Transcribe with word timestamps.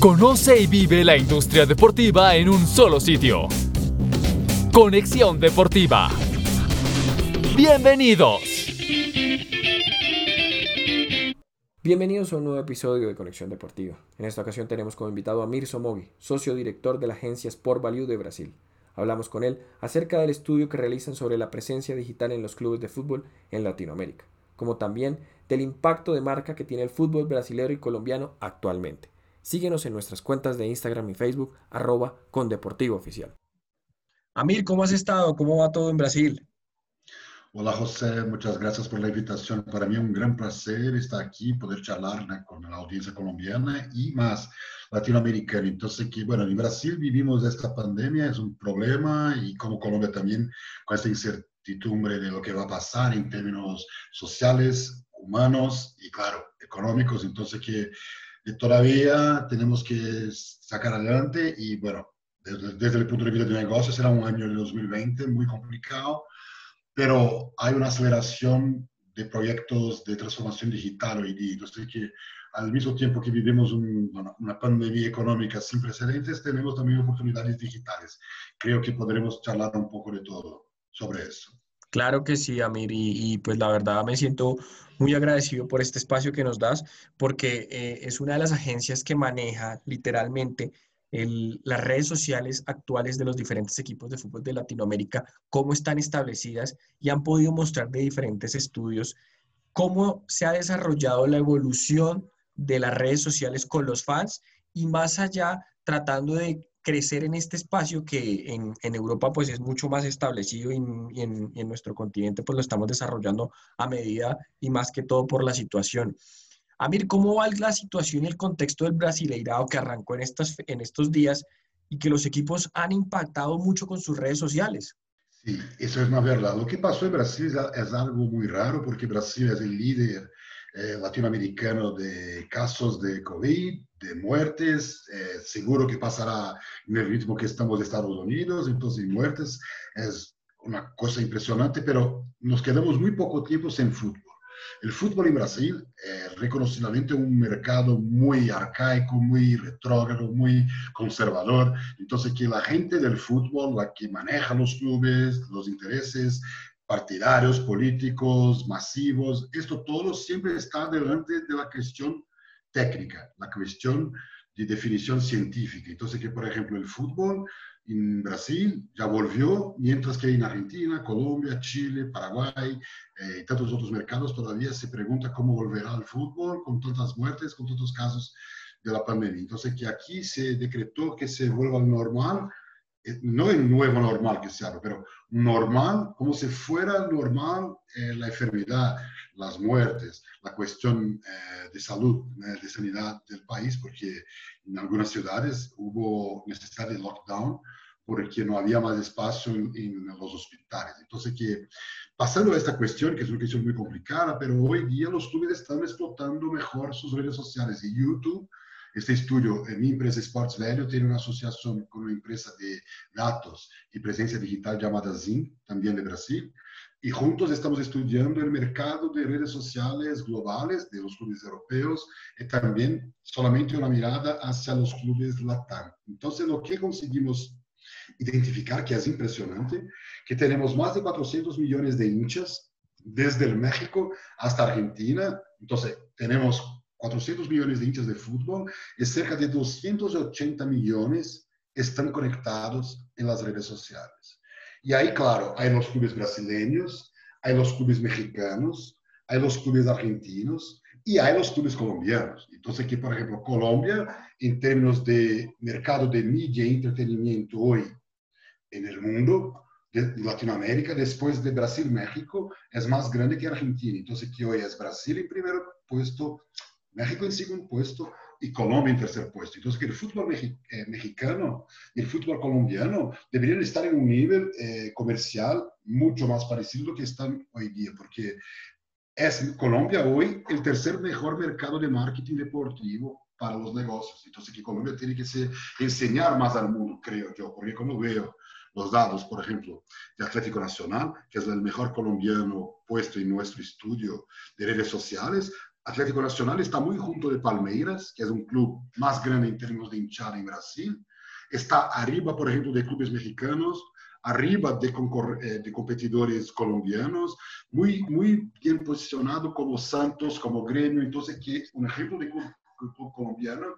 Conoce 0.00 0.56
y 0.56 0.68
vive 0.68 1.02
la 1.02 1.16
industria 1.16 1.66
deportiva 1.66 2.36
en 2.36 2.48
un 2.48 2.64
solo 2.68 3.00
sitio. 3.00 3.48
Conexión 4.72 5.40
Deportiva. 5.40 6.08
Bienvenidos. 7.56 8.42
Bienvenidos 11.82 12.32
a 12.32 12.36
un 12.36 12.44
nuevo 12.44 12.60
episodio 12.60 13.08
de 13.08 13.16
Conexión 13.16 13.50
Deportiva. 13.50 13.98
En 14.18 14.26
esta 14.26 14.42
ocasión 14.42 14.68
tenemos 14.68 14.94
como 14.94 15.08
invitado 15.08 15.42
a 15.42 15.48
Mir 15.48 15.66
Somogi, 15.66 16.08
socio 16.18 16.54
director 16.54 17.00
de 17.00 17.08
la 17.08 17.14
agencia 17.14 17.48
Sport 17.48 17.82
Value 17.82 18.06
de 18.06 18.18
Brasil. 18.18 18.54
Hablamos 18.94 19.28
con 19.28 19.42
él 19.42 19.58
acerca 19.80 20.20
del 20.20 20.30
estudio 20.30 20.68
que 20.68 20.76
realizan 20.76 21.16
sobre 21.16 21.38
la 21.38 21.50
presencia 21.50 21.96
digital 21.96 22.30
en 22.30 22.42
los 22.42 22.54
clubes 22.54 22.78
de 22.78 22.88
fútbol 22.88 23.24
en 23.50 23.64
Latinoamérica, 23.64 24.26
como 24.54 24.76
también 24.76 25.18
del 25.48 25.60
impacto 25.60 26.14
de 26.14 26.20
marca 26.20 26.54
que 26.54 26.64
tiene 26.64 26.84
el 26.84 26.90
fútbol 26.90 27.26
brasileño 27.26 27.72
y 27.72 27.78
colombiano 27.78 28.34
actualmente. 28.38 29.08
Síguenos 29.48 29.86
en 29.86 29.94
nuestras 29.94 30.20
cuentas 30.20 30.58
de 30.58 30.66
Instagram 30.66 31.08
y 31.08 31.14
Facebook, 31.14 31.56
arroba 31.70 32.20
con 32.30 32.50
Deportivo 32.50 32.96
Oficial. 32.96 33.34
Amir, 34.34 34.62
¿cómo 34.62 34.82
has 34.82 34.92
estado? 34.92 35.34
¿Cómo 35.36 35.56
va 35.56 35.72
todo 35.72 35.88
en 35.88 35.96
Brasil? 35.96 36.46
Hola 37.54 37.72
José, 37.72 38.24
muchas 38.24 38.58
gracias 38.58 38.90
por 38.90 39.00
la 39.00 39.08
invitación. 39.08 39.64
Para 39.64 39.86
mí 39.86 39.94
es 39.94 40.02
un 40.02 40.12
gran 40.12 40.36
placer 40.36 40.94
estar 40.94 41.22
aquí, 41.24 41.54
poder 41.54 41.80
charlar 41.80 42.26
con 42.44 42.60
la 42.70 42.76
audiencia 42.76 43.14
colombiana 43.14 43.88
y 43.94 44.12
más 44.12 44.50
latinoamericana. 44.90 45.66
Entonces, 45.66 46.10
que 46.10 46.24
bueno, 46.24 46.42
en 46.42 46.54
Brasil 46.54 46.98
vivimos 46.98 47.42
esta 47.42 47.74
pandemia, 47.74 48.26
es 48.26 48.38
un 48.38 48.54
problema 48.58 49.34
y 49.34 49.56
como 49.56 49.80
Colombia 49.80 50.12
también 50.12 50.52
con 50.84 50.94
esta 50.94 51.08
incertidumbre 51.08 52.18
de 52.18 52.30
lo 52.30 52.42
que 52.42 52.52
va 52.52 52.64
a 52.64 52.68
pasar 52.68 53.14
en 53.14 53.30
términos 53.30 53.86
sociales, 54.12 55.06
humanos 55.12 55.96
y 56.00 56.10
claro, 56.10 56.44
económicos. 56.60 57.24
Entonces, 57.24 57.62
que 57.62 57.90
todavía 58.54 59.46
tenemos 59.48 59.84
que 59.84 60.28
sacar 60.30 60.94
adelante 60.94 61.54
y 61.56 61.76
bueno, 61.76 62.08
desde, 62.44 62.98
el 62.98 63.06
punto 63.06 63.24
de 63.24 63.30
vista 63.30 63.48
de 63.48 63.62
negocio 63.62 63.92
será 63.92 64.08
un 64.08 64.24
año 64.24 64.48
de 64.48 64.54
2020 64.54 65.26
muy 65.26 65.46
complicado, 65.46 66.24
pero 66.94 67.52
hay 67.58 67.74
una 67.74 67.88
aceleración 67.88 68.88
de 69.14 69.24
proyectos 69.26 70.04
de 70.04 70.16
transformación 70.16 70.70
digital 70.70 71.22
hoy 71.22 71.34
día. 71.34 71.54
Entonces, 71.54 71.86
que 71.92 72.10
al 72.54 72.72
mismo 72.72 72.94
tiempo 72.94 73.20
que 73.20 73.30
vivimos 73.30 73.72
una 73.72 74.58
pandemia 74.58 75.08
económica 75.08 75.60
sin 75.60 75.82
precedentes, 75.82 76.42
tenemos 76.42 76.74
también 76.74 77.00
oportunidades 77.00 77.58
digitales. 77.58 78.18
Creo 78.58 78.80
que 78.80 78.92
podremos 78.92 79.42
charlar 79.42 79.76
un 79.76 79.90
poco 79.90 80.12
de 80.12 80.20
todo 80.20 80.68
sobre 80.90 81.24
eso. 81.24 81.52
Claro 81.90 82.22
que 82.22 82.36
sí, 82.36 82.60
Amir, 82.60 82.90
y, 82.92 83.38
pues 83.38 83.58
la 83.58 83.68
verdad 83.68 84.04
me 84.04 84.16
siento 84.16 84.56
muy 84.98 85.14
agradecido 85.14 85.66
por 85.68 85.80
este 85.80 85.98
espacio 85.98 86.32
que 86.32 86.44
nos 86.44 86.58
das, 86.58 86.84
porque 87.16 87.66
eh, 87.70 88.00
es 88.02 88.20
una 88.20 88.34
de 88.34 88.40
las 88.40 88.52
agencias 88.52 89.04
que 89.04 89.14
maneja 89.14 89.80
literalmente 89.86 90.72
las 91.10 91.82
redes 91.82 92.06
sociales 92.06 92.62
actuales 92.66 93.16
de 93.16 93.24
los 93.24 93.36
diferentes 93.36 93.78
equipos 93.78 94.10
de 94.10 94.18
fútbol 94.18 94.42
de 94.42 94.52
Latinoamérica, 94.52 95.24
cómo 95.48 95.72
están 95.72 95.98
establecidas 95.98 96.76
y 97.00 97.08
han 97.08 97.22
podido 97.22 97.50
mostrar 97.52 97.88
de 97.88 98.00
diferentes 98.00 98.54
estudios 98.54 99.16
cómo 99.72 100.24
se 100.28 100.44
ha 100.44 100.52
desarrollado 100.52 101.26
la 101.26 101.38
evolución 101.38 102.28
de 102.56 102.80
las 102.80 102.92
redes 102.92 103.22
sociales 103.22 103.64
con 103.64 103.86
los 103.86 104.04
fans 104.04 104.42
y 104.74 104.86
más 104.86 105.18
allá 105.18 105.64
tratando 105.84 106.34
de 106.34 106.67
crecer 106.82 107.24
en 107.24 107.34
este 107.34 107.56
espacio 107.56 108.04
que 108.04 108.54
en, 108.54 108.74
en, 108.82 108.94
Europa 108.94 109.32
pues 109.32 109.48
es 109.48 109.60
mucho 109.60 109.88
más 109.88 110.04
establecido 110.04 110.70
y, 110.70 110.76
en, 110.76 111.52
en, 111.54 111.68
nuestro 111.68 111.94
continente 111.94 112.42
pues 112.42 112.54
lo 112.54 112.60
estamos 112.60 112.88
desarrollando 112.88 113.52
a 113.76 113.88
medida 113.88 114.38
y 114.60 114.70
más 114.70 114.90
que 114.90 115.02
todo 115.02 115.26
por 115.26 115.44
la 115.44 115.54
situación. 115.54 116.16
Amir, 116.78 117.08
¿cómo 117.08 117.34
va 117.34 117.48
la 117.48 117.72
situación 117.72 118.24
y 118.24 118.28
el 118.28 118.36
contexto 118.36 118.84
del 118.84 118.94
Brasileirado 118.94 119.66
que 119.66 119.78
arrancó 119.78 120.14
en, 120.14 120.22
estas, 120.22 120.56
en 120.66 120.80
estos 120.80 121.10
días 121.10 121.44
y 121.88 121.98
que 121.98 122.08
los 122.08 122.24
equipos 122.24 122.70
han 122.74 122.92
impactado 122.92 123.58
mucho 123.58 123.86
con 123.86 124.00
sus 124.00 124.16
redes 124.16 124.38
sociales? 124.38 124.96
Sí, 125.44 125.58
eso 125.78 126.02
es 126.02 126.08
una 126.08 126.20
verdad. 126.20 126.56
Lo 126.56 126.66
que 126.66 126.78
pasó 126.78 127.06
en 127.06 127.12
Brasil 127.12 127.46
es 127.46 127.92
algo 127.92 128.16
muy 128.16 128.46
raro 128.46 128.84
porque 128.84 129.06
Brasil 129.06 129.50
es 129.50 129.60
el 129.60 129.76
líder 129.76 130.30
eh, 130.74 130.96
latinoamericano 131.00 131.92
de 131.92 132.46
casos 132.50 133.00
de 133.00 133.22
COVID, 133.22 133.80
de 134.00 134.14
muertes, 134.16 135.04
eh, 135.12 135.40
seguro 135.44 135.86
que 135.86 135.98
pasará 135.98 136.54
en 136.86 136.96
el 136.96 137.08
ritmo 137.08 137.36
que 137.36 137.46
estamos 137.46 137.78
de 137.78 137.84
Estados 137.84 138.16
Unidos, 138.16 138.68
entonces 138.68 139.06
muertes 139.06 139.58
es 139.94 140.36
una 140.64 140.92
cosa 140.94 141.22
impresionante, 141.22 141.82
pero 141.82 142.26
nos 142.40 142.62
quedamos 142.62 143.00
muy 143.00 143.12
poco 143.12 143.42
tiempo 143.42 143.70
sin 143.70 143.92
fútbol. 143.92 144.22
El 144.82 144.92
fútbol 144.92 145.28
en 145.28 145.34
Brasil 145.34 145.84
es 145.96 146.38
reconocidamente 146.38 147.14
un 147.14 147.38
mercado 147.38 147.98
muy 147.98 148.50
arcaico, 148.50 149.14
muy 149.14 149.56
retrógrado, 149.56 150.30
muy 150.32 150.66
conservador. 150.92 151.74
Entonces, 151.98 152.32
que 152.32 152.46
la 152.46 152.60
gente 152.60 152.98
del 152.98 153.16
fútbol, 153.16 153.74
la 153.76 153.92
que 153.94 154.08
maneja 154.08 154.54
los 154.54 154.76
clubes, 154.76 155.38
los 155.50 155.68
intereses 155.68 156.40
partidarios, 156.88 157.60
políticos, 157.60 158.66
masivos, 158.66 159.50
esto 159.52 159.84
todo 159.84 160.14
siempre 160.14 160.56
está 160.56 160.88
delante 160.88 161.34
de 161.46 161.54
la 161.54 161.68
cuestión 161.68 162.24
técnica, 162.72 163.30
la 163.36 163.50
cuestión 163.50 164.10
de 164.56 164.64
definición 164.64 165.20
científica. 165.20 165.90
Entonces, 165.90 166.18
que 166.18 166.30
por 166.30 166.48
ejemplo 166.48 166.78
el 166.78 166.86
fútbol 166.86 167.44
en 167.84 168.22
Brasil 168.22 168.88
ya 168.98 169.04
volvió, 169.04 169.74
mientras 169.78 170.16
que 170.16 170.30
en 170.30 170.42
Argentina, 170.42 171.04
Colombia, 171.04 171.60
Chile, 171.60 172.06
Paraguay 172.06 172.80
eh, 173.18 173.40
y 173.42 173.44
tantos 173.44 173.70
otros 173.70 173.92
mercados 173.92 174.34
todavía 174.34 174.72
se 174.72 174.88
pregunta 174.88 175.30
cómo 175.30 175.54
volverá 175.54 175.94
el 175.94 176.04
fútbol 176.04 176.62
con 176.64 176.80
tantas 176.80 177.18
muertes, 177.18 177.54
con 177.54 177.66
tantos 177.66 177.92
casos 177.92 178.34
de 178.82 178.92
la 178.92 179.04
pandemia. 179.04 179.40
Entonces, 179.40 179.74
que 179.74 179.86
aquí 179.86 180.24
se 180.24 180.56
decretó 180.56 181.14
que 181.14 181.28
se 181.28 181.50
vuelva 181.50 181.80
al 181.80 181.88
normal 181.88 182.48
no 183.22 183.50
el 183.50 183.70
nuevo 183.70 184.00
normal 184.00 184.40
que 184.40 184.50
se 184.50 184.66
habla, 184.66 184.80
pero 184.80 185.04
normal, 185.30 186.14
como 186.16 186.32
si 186.32 186.46
fuera 186.46 187.06
normal 187.06 187.76
eh, 187.96 188.14
la 188.14 188.28
enfermedad, 188.28 188.96
las 189.34 189.58
muertes, 189.58 190.24
la 190.42 190.54
cuestión 190.54 191.20
eh, 191.26 191.70
de 191.72 191.80
salud, 191.80 192.24
de 192.36 192.68
sanidad 192.68 193.22
del 193.28 193.44
país, 193.44 193.78
porque 193.78 194.24
en 194.66 194.78
algunas 194.78 195.10
ciudades 195.10 195.72
hubo 195.76 196.44
necesidad 196.46 196.88
de 196.88 196.98
lockdown 196.98 197.60
porque 198.04 198.42
no 198.42 198.56
había 198.58 198.80
más 198.80 198.98
espacio 198.98 199.54
en, 199.54 199.70
en, 199.74 200.06
los 200.06 200.34
hospitales. 200.34 200.94
Entonces, 200.98 201.34
que 201.36 201.68
pasando 202.16 202.54
a 202.54 202.56
esta 202.56 202.74
cuestión, 202.78 203.14
que 203.14 203.22
es 203.22 203.28
una 203.28 203.38
cuestión 203.38 203.64
muy 203.64 203.74
complicada, 203.74 204.38
pero 204.38 204.62
hoy 204.62 204.86
día 204.86 205.10
los 205.10 205.28
clubes 205.28 205.60
están 205.60 205.80
explotando 205.80 206.50
mejor 206.50 206.94
sus 206.94 207.12
redes 207.12 207.36
sociales 207.36 207.84
y 207.84 207.94
YouTube 207.94 208.48
este 208.98 209.12
estudio, 209.12 209.64
mi 209.78 209.90
empresa 209.90 210.20
Sports 210.20 210.58
Value 210.58 210.86
tiene 210.86 211.06
una 211.06 211.16
asociación 211.16 211.86
con 211.86 212.04
una 212.04 212.12
empresa 212.12 212.50
de 212.58 212.80
datos 213.14 213.70
y 213.92 214.00
presencia 214.00 214.38
digital 214.38 214.78
llamada 214.78 215.16
Zing, 215.16 215.56
también 215.66 215.96
de 215.96 216.02
Brasil, 216.02 216.52
y 217.00 217.10
juntos 217.10 217.52
estamos 217.52 217.78
estudiando 217.78 218.40
el 218.40 218.50
mercado 218.50 219.10
de 219.10 219.24
redes 219.24 219.50
sociales 219.50 220.24
globales 220.24 220.90
de 220.90 221.00
los 221.00 221.16
clubes 221.16 221.44
europeos 221.44 222.08
y 222.38 222.48
también 222.48 223.14
solamente 223.22 223.76
una 223.76 223.88
mirada 223.88 224.38
hacia 224.42 224.74
los 224.74 224.94
clubes 224.96 225.40
LATAM. 225.40 225.92
Entonces, 226.08 226.48
lo 226.48 226.60
que 226.60 226.78
conseguimos 226.78 227.56
identificar, 228.18 228.84
que 228.84 228.94
es 228.94 229.06
impresionante, 229.06 229.86
que 230.26 230.34
tenemos 230.34 230.76
más 230.76 230.94
de 230.94 231.02
400 231.02 231.58
millones 231.58 231.98
de 231.98 232.08
hinchas 232.08 232.72
desde 233.04 233.44
el 233.44 233.56
México 233.56 234.12
hasta 234.38 234.64
Argentina. 234.64 235.40
Entonces, 235.60 235.96
tenemos 236.16 236.77
400 236.98 237.48
millones 237.48 237.80
de 237.80 237.86
hinchas 237.86 238.06
de 238.06 238.14
fútbol 238.14 238.70
y 238.98 239.04
cerca 239.04 239.36
de 239.36 239.48
280 239.48 240.66
millones 240.66 241.48
están 241.74 242.12
conectados 242.12 243.06
en 243.16 243.26
las 243.26 243.42
redes 243.42 243.64
sociales. 243.64 244.40
Y 244.82 244.92
ahí, 244.92 245.12
claro, 245.14 245.54
hay 245.56 245.70
los 245.70 245.88
clubes 245.88 246.14
brasileños, 246.14 247.12
hay 247.42 247.56
los 247.56 247.72
clubes 247.74 248.00
mexicanos, 248.00 248.98
hay 249.28 249.40
los 249.40 249.58
clubes 249.58 249.86
argentinos 249.86 250.82
y 251.04 251.18
hay 251.18 251.36
los 251.36 251.50
clubes 251.52 251.76
colombianos. 251.76 252.48
Entonces, 252.52 252.84
aquí, 252.84 252.96
por 252.96 253.14
ejemplo, 253.14 253.42
Colombia, 253.42 254.06
en 254.40 254.60
términos 254.60 255.04
de 255.04 255.54
mercado 255.60 256.06
de 256.06 256.22
media 256.22 256.64
y 256.64 256.76
entretenimiento 256.76 257.58
hoy 257.58 257.84
en 258.70 258.86
el 258.86 259.00
mundo, 259.00 259.64
de 259.92 260.14
Latinoamérica, 260.18 260.94
después 260.94 261.42
de 261.42 261.50
Brasil, 261.50 261.90
México, 261.90 262.54
es 262.70 262.86
más 262.86 263.10
grande 263.10 263.38
que 263.38 263.46
Argentina. 263.46 263.98
Entonces, 263.98 264.30
que 264.36 264.44
hoy 264.44 264.60
es 264.60 264.76
Brasil 264.76 265.18
en 265.18 265.28
primer 265.28 265.54
puesto, 265.86 266.42
México 266.92 267.24
en 267.24 267.32
segundo 267.32 267.68
puesto 267.68 268.12
y 268.40 268.52
Colombia 268.52 268.92
en 268.92 269.00
tercer 269.00 269.30
puesto. 269.32 269.56
Entonces, 269.56 269.78
que 269.78 269.86
el 269.86 269.92
fútbol 269.92 270.34
eh, 270.34 270.86
mexicano 270.88 271.66
y 271.94 272.00
el 272.00 272.06
fútbol 272.06 272.40
colombiano 272.40 273.12
deberían 273.32 273.62
estar 273.62 273.84
en 273.84 273.96
un 273.96 274.08
nivel 274.08 274.50
eh, 274.58 274.92
comercial 274.94 275.64
mucho 275.84 276.26
más 276.26 276.44
parecido 276.44 276.86
a 276.86 276.88
lo 276.88 276.94
que 276.94 277.04
están 277.04 277.46
hoy 277.52 277.68
día, 277.70 277.92
porque 277.96 278.36
es 279.14 279.54
Colombia 279.58 280.04
hoy 280.04 280.44
el 280.48 280.62
tercer 280.62 281.00
mejor 281.00 281.38
mercado 281.38 281.78
de 281.78 281.88
marketing 281.88 282.36
deportivo 282.36 283.28
para 283.36 283.56
los 283.56 283.74
negocios. 283.74 284.22
Entonces, 284.26 284.54
que 284.54 284.62
Colombia 284.62 284.94
tiene 284.96 285.14
que 285.14 285.24
ser, 285.24 285.50
enseñar 285.80 286.38
más 286.38 286.54
al 286.56 286.70
mundo, 286.70 287.00
creo 287.02 287.34
yo, 287.36 287.54
porque 287.54 287.74
cuando 287.74 287.98
veo 287.98 288.36
los 288.74 288.92
datos, 288.92 289.24
por 289.24 289.42
ejemplo, 289.42 289.84
de 290.16 290.24
Atlético 290.24 290.60
Nacional, 290.60 291.12
que 291.30 291.38
es 291.38 291.46
el 291.46 291.60
mejor 291.60 291.92
colombiano 291.92 292.76
puesto 292.86 293.18
en 293.18 293.28
nuestro 293.28 293.62
estudio 293.62 294.26
de 294.56 294.66
redes 294.66 294.88
sociales, 294.88 295.52
Atlético 295.88 296.20
Nacional 296.20 296.60
está 296.60 296.80
muy 296.80 296.98
junto 296.98 297.30
de 297.30 297.38
Palmeiras, 297.38 298.12
que 298.14 298.22
es 298.22 298.28
un 298.28 298.44
club 298.44 298.82
más 298.96 299.24
grande 299.24 299.48
en 299.48 299.56
términos 299.56 299.90
de 299.90 299.96
hinchada 299.96 300.38
en 300.38 300.44
Brasil. 300.44 301.02
Está 301.50 301.86
arriba, 301.86 302.36
por 302.36 302.50
ejemplo, 302.50 302.72
de 302.72 302.84
clubes 302.84 303.10
mexicanos, 303.10 303.82
arriba 304.22 304.74
de, 304.74 304.88
eh, 304.88 305.60
de, 305.60 305.72
competidores 305.72 306.52
colombianos, 306.52 307.38
muy, 307.70 308.02
muy 308.02 308.52
bien 308.62 308.80
posicionado 308.80 309.54
como 309.54 309.78
Santos, 309.78 310.38
como 310.38 310.62
Gremio, 310.62 311.02
entonces 311.02 311.40
que 311.42 311.64
un 311.72 311.86
ejemplo 311.86 312.18
de 312.18 312.28
club, 312.28 312.44
colombiano, 313.14 313.76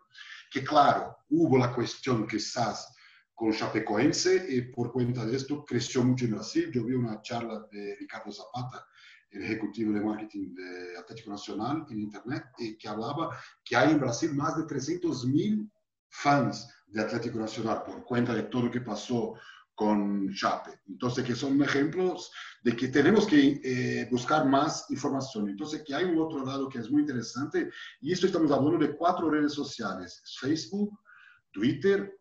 que 0.51 0.65
claro, 0.65 1.17
hubo 1.29 1.57
la 1.59 1.73
cuestión 1.73 2.27
quizás 2.27 2.93
con 3.35 3.53
Chapecoense 3.53 4.47
y 4.49 4.63
por 4.63 4.93
cuenta 4.93 5.25
de 5.25 5.37
esto 5.37 5.65
creció 5.65 6.03
mucho 6.03 6.25
en 6.25 6.33
Brasil. 6.33 6.71
Yo 6.73 6.85
vi 6.85 6.95
una 6.95 7.23
charla 7.23 7.67
de 7.71 7.97
Ricardo 7.99 8.33
Zapata, 8.33 8.85
el 9.31 9.43
ejecutivo 9.45 9.93
de 9.93 10.01
marketing 10.01 10.55
de 10.55 10.99
Atlético 10.99 11.31
Nacional 11.31 11.87
en 11.91 12.01
Internet, 12.01 12.45
y 12.59 12.77
que 12.77 12.89
hablaba 12.89 13.37
que 13.65 13.77
hay 13.77 13.93
en 13.93 14.01
Brasil 14.01 14.35
más 14.35 14.57
de 14.57 14.65
300 14.65 15.27
mil 15.27 15.71
fans 16.09 16.69
de 16.87 17.01
Atlético 17.01 17.39
Nacional 17.39 17.83
por 17.85 18.05
cuenta 18.05 18.35
de 18.35 18.45
todo 18.45 18.65
lo 18.65 18.71
que 18.71 18.81
pasó 18.81 19.35
con 19.75 20.31
Chape. 20.35 20.81
Entonces, 20.89 21.25
que 21.25 21.35
son 21.35 21.63
ejemplos 21.63 22.31
de 22.63 22.77
que 22.77 22.89
tenemos 22.89 23.27
que 23.27 23.61
eh, 23.65 24.09
buscar 24.11 24.45
más 24.45 24.91
información. 24.91 25.49
Entonces, 25.49 25.83
que 25.87 25.95
hay 25.95 26.05
un 26.05 26.19
otro 26.19 26.45
lado 26.45 26.69
que 26.69 26.81
es 26.81 26.91
muy 26.91 27.01
interesante, 27.01 27.71
y 28.01 28.13
esto 28.13 28.27
estamos 28.27 28.51
hablando 28.51 28.79
de 28.79 28.95
cuatro 28.95 29.31
redes 29.31 29.55
sociales, 29.55 30.23
Facebook, 30.39 30.99
Twitter, 31.51 32.20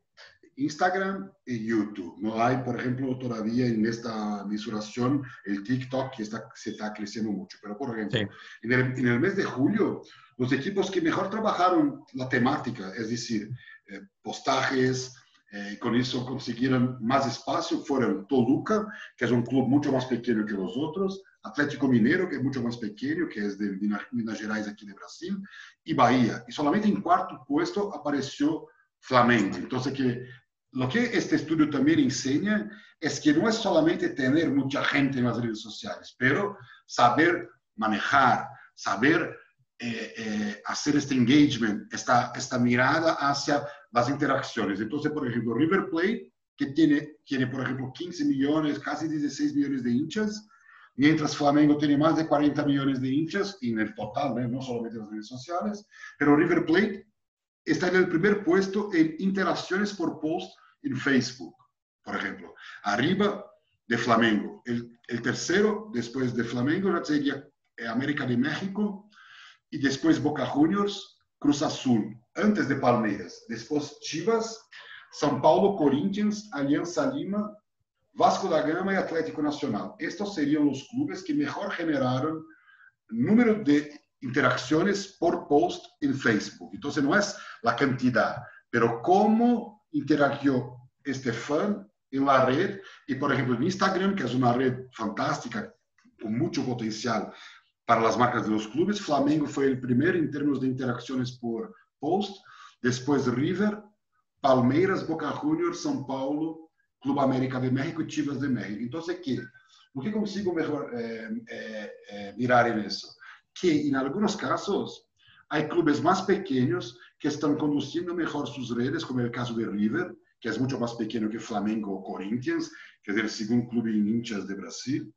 Instagram 0.59 1.31
y 1.45 1.65
YouTube. 1.65 2.15
No 2.19 2.43
hay, 2.43 2.57
por 2.57 2.79
ejemplo, 2.79 3.17
todavía 3.17 3.67
en 3.67 3.85
esta 3.85 4.45
misuración 4.45 5.23
el 5.45 5.63
TikTok 5.63 6.15
que 6.15 6.23
está, 6.23 6.49
se 6.55 6.71
está 6.71 6.93
creciendo 6.93 7.31
mucho. 7.31 7.57
Pero, 7.61 7.77
por 7.77 7.97
ejemplo, 7.97 8.19
en, 8.61 8.71
el, 8.71 8.79
en, 8.97 9.07
el, 9.07 9.19
mes 9.19 9.35
de 9.35 9.43
julio, 9.43 10.01
los 10.37 10.51
equipos 10.51 10.91
que 10.91 11.01
mejor 11.01 11.29
trabajaron 11.29 12.03
la 12.13 12.27
temática, 12.27 12.91
es 12.95 13.09
decir, 13.09 13.49
eh, 13.87 14.01
postajes, 14.21 15.15
eh, 15.51 15.77
con 15.79 15.95
eso 15.95 16.25
consiguieron 16.25 16.97
más 17.01 17.25
espacio, 17.25 17.79
fueron 17.79 18.27
Toluca, 18.27 18.87
que 19.17 19.25
es 19.25 19.31
un 19.31 19.43
club 19.43 19.67
mucho 19.67 19.91
más 19.91 20.05
pequeño 20.05 20.45
que 20.45 20.53
los 20.53 20.73
otros, 20.77 21.23
Atlético 21.41 21.87
Mineiro, 21.87 22.29
que 22.29 22.35
es 22.35 22.43
mucho 22.43 22.61
más 22.61 22.77
pequeño, 22.77 23.27
que 23.27 23.45
es 23.45 23.57
de 23.57 23.71
Minas 24.11 24.39
Gerais 24.39 24.67
aquí 24.67 24.85
de 24.85 24.93
Brasil, 24.93 25.37
y 25.83 25.93
Bahía. 25.93 26.43
Y 26.47 26.51
solamente 26.51 26.87
en 26.87 27.01
cuarto 27.01 27.43
puesto 27.47 27.95
apareció 27.95 28.67
Flamengo. 28.99 29.57
Entonces, 29.57 29.93
que 29.93 30.23
lo 30.71 30.87
que 30.87 31.03
este 31.17 31.35
estudio 31.35 31.69
también 31.69 31.99
enseña 31.99 32.69
es 32.99 33.19
que 33.19 33.33
no 33.33 33.47
es 33.47 33.55
solamente 33.55 34.09
tener 34.09 34.51
mucha 34.51 34.83
gente 34.83 35.19
en 35.19 35.25
las 35.25 35.41
redes 35.41 35.61
sociales, 35.61 36.15
pero 36.17 36.57
saber 36.85 37.49
manejar, 37.75 38.47
saber 38.75 39.37
eh, 39.79 40.13
eh, 40.17 40.61
hacer 40.65 40.97
este 40.97 41.15
engagement, 41.15 41.91
esta, 41.93 42.33
esta 42.35 42.59
mirada 42.59 43.13
hacia 43.13 43.65
las 43.91 44.09
interacciones. 44.09 44.81
Entonces, 44.81 45.11
por 45.11 45.25
ejemplo, 45.27 45.53
River 45.53 45.89
Plate, 45.89 46.33
que 46.55 46.67
tiene, 46.67 47.15
tiene, 47.23 47.47
por 47.47 47.61
ejemplo, 47.61 47.91
15 47.93 48.25
millones, 48.25 48.79
casi 48.79 49.07
16 49.07 49.55
millones 49.55 49.83
de 49.83 49.91
hinchas, 49.91 50.47
mientras 50.95 51.37
Flamengo 51.37 51.77
tiene 51.77 51.97
más 51.97 52.17
de 52.17 52.27
40 52.27 52.65
millones 52.65 52.99
de 52.99 53.07
hinchas 53.07 53.57
en 53.61 53.79
el 53.79 53.95
total, 53.95 54.37
¿eh? 54.39 54.49
no 54.49 54.61
solamente 54.61 54.97
en 54.97 55.03
las 55.03 55.11
redes 55.11 55.27
sociales, 55.27 55.87
pero 56.17 56.35
River 56.35 56.65
Plate 56.65 57.07
está 57.65 57.87
en 57.87 57.95
el 57.95 58.09
primer 58.09 58.43
puesto 58.43 58.89
en 58.93 59.15
interacciones 59.19 59.93
por 59.93 60.19
post 60.19 60.51
en 60.83 60.95
Facebook, 60.97 61.55
por 62.03 62.15
ejemplo, 62.15 62.53
arriba 62.83 63.45
de 63.87 63.97
Flamengo. 63.97 64.61
El, 64.65 65.21
tercero, 65.21 65.89
después 65.93 66.35
de 66.35 66.43
Flamengo, 66.43 67.03
sería 67.03 67.43
América 67.89 68.25
de 68.25 68.37
México 68.37 69.09
y 69.69 69.79
después 69.79 70.21
Boca 70.21 70.45
Juniors, 70.45 71.19
Cruz 71.39 71.61
Azul, 71.61 72.15
antes 72.35 72.69
de 72.69 72.75
Palmeiras. 72.75 73.45
Después 73.47 73.99
Chivas, 74.01 74.59
São 75.19 75.41
Paulo, 75.41 75.75
Corinthians, 75.75 76.49
Alianza 76.53 77.11
Lima, 77.11 77.55
Vasco 78.13 78.47
da 78.47 78.61
Gama 78.61 78.93
y 78.93 78.97
Atlético 78.97 79.41
Nacional. 79.41 79.93
Estos 79.97 80.35
serían 80.35 80.65
los 80.65 80.87
clubes 80.89 81.23
que 81.23 81.33
mejor 81.33 81.71
generaron 81.71 82.45
número 83.09 83.55
de 83.63 83.98
interacciones 84.21 85.17
por 85.19 85.47
post 85.47 85.85
en 86.01 86.13
Facebook. 86.13 86.71
Entonces 86.73 87.03
no 87.03 87.15
es 87.15 87.37
la 87.61 87.75
cantidad, 87.75 88.43
pero 88.69 89.01
cómo 89.01 89.85
interagió 89.91 90.77
este 91.03 91.33
fan 91.33 91.89
en 92.11 92.25
la 92.25 92.45
red 92.45 92.79
y 93.07 93.15
por 93.15 93.33
ejemplo 93.33 93.55
en 93.55 93.63
Instagram, 93.63 94.15
que 94.15 94.23
es 94.23 94.33
una 94.33 94.53
red 94.53 94.87
fantástica 94.93 95.73
con 96.21 96.37
mucho 96.37 96.65
potencial 96.65 97.31
para 97.85 98.01
las 98.01 98.17
marcas 98.17 98.43
de 98.43 98.51
los 98.51 98.67
clubes. 98.67 99.01
Flamengo 99.01 99.47
fue 99.47 99.65
el 99.65 99.79
primero 99.79 100.17
en 100.17 100.29
términos 100.29 100.61
de 100.61 100.67
interacciones 100.67 101.31
por 101.33 101.73
post, 101.99 102.43
después 102.81 103.25
River, 103.27 103.81
Palmeiras, 104.41 105.07
Boca 105.07 105.29
Juniors, 105.31 105.85
São 105.85 106.05
Paulo, 106.05 106.69
Club 107.01 107.19
América 107.19 107.59
de 107.59 107.71
México 107.71 108.01
y 108.01 108.07
Chivas 108.07 108.39
de 108.39 108.49
México. 108.49 108.81
Entonces, 108.81 109.19
¿qué? 109.23 109.39
Lo 109.93 110.01
que 110.01 110.11
consigo 110.11 110.53
mejor 110.53 110.91
eh, 110.97 111.29
eh, 111.49 111.91
eh, 112.11 112.33
mirar 112.37 112.67
en 112.67 112.79
eso, 112.79 113.15
que 113.53 113.87
en 113.87 113.95
algunos 113.95 114.35
casos 114.35 115.07
hay 115.49 115.67
clubes 115.67 116.01
más 116.01 116.23
pequeños 116.23 116.99
que 117.17 117.27
están 117.27 117.57
conduciendo 117.57 118.13
mejor 118.13 118.47
sus 118.47 118.75
redes, 118.75 119.05
como 119.05 119.21
el 119.21 119.31
caso 119.31 119.53
de 119.53 119.65
River, 119.65 120.15
que 120.39 120.49
es 120.49 120.59
mucho 120.59 120.79
más 120.79 120.93
pequeño 120.93 121.29
que 121.29 121.39
Flamengo 121.39 121.93
o 121.93 122.03
Corinthians, 122.03 122.71
que 123.03 123.11
es 123.11 123.17
el 123.17 123.29
segundo 123.29 123.67
club 123.69 123.87
en 123.87 124.07
hinchas 124.07 124.47
de 124.47 124.55
Brasil, 124.55 125.13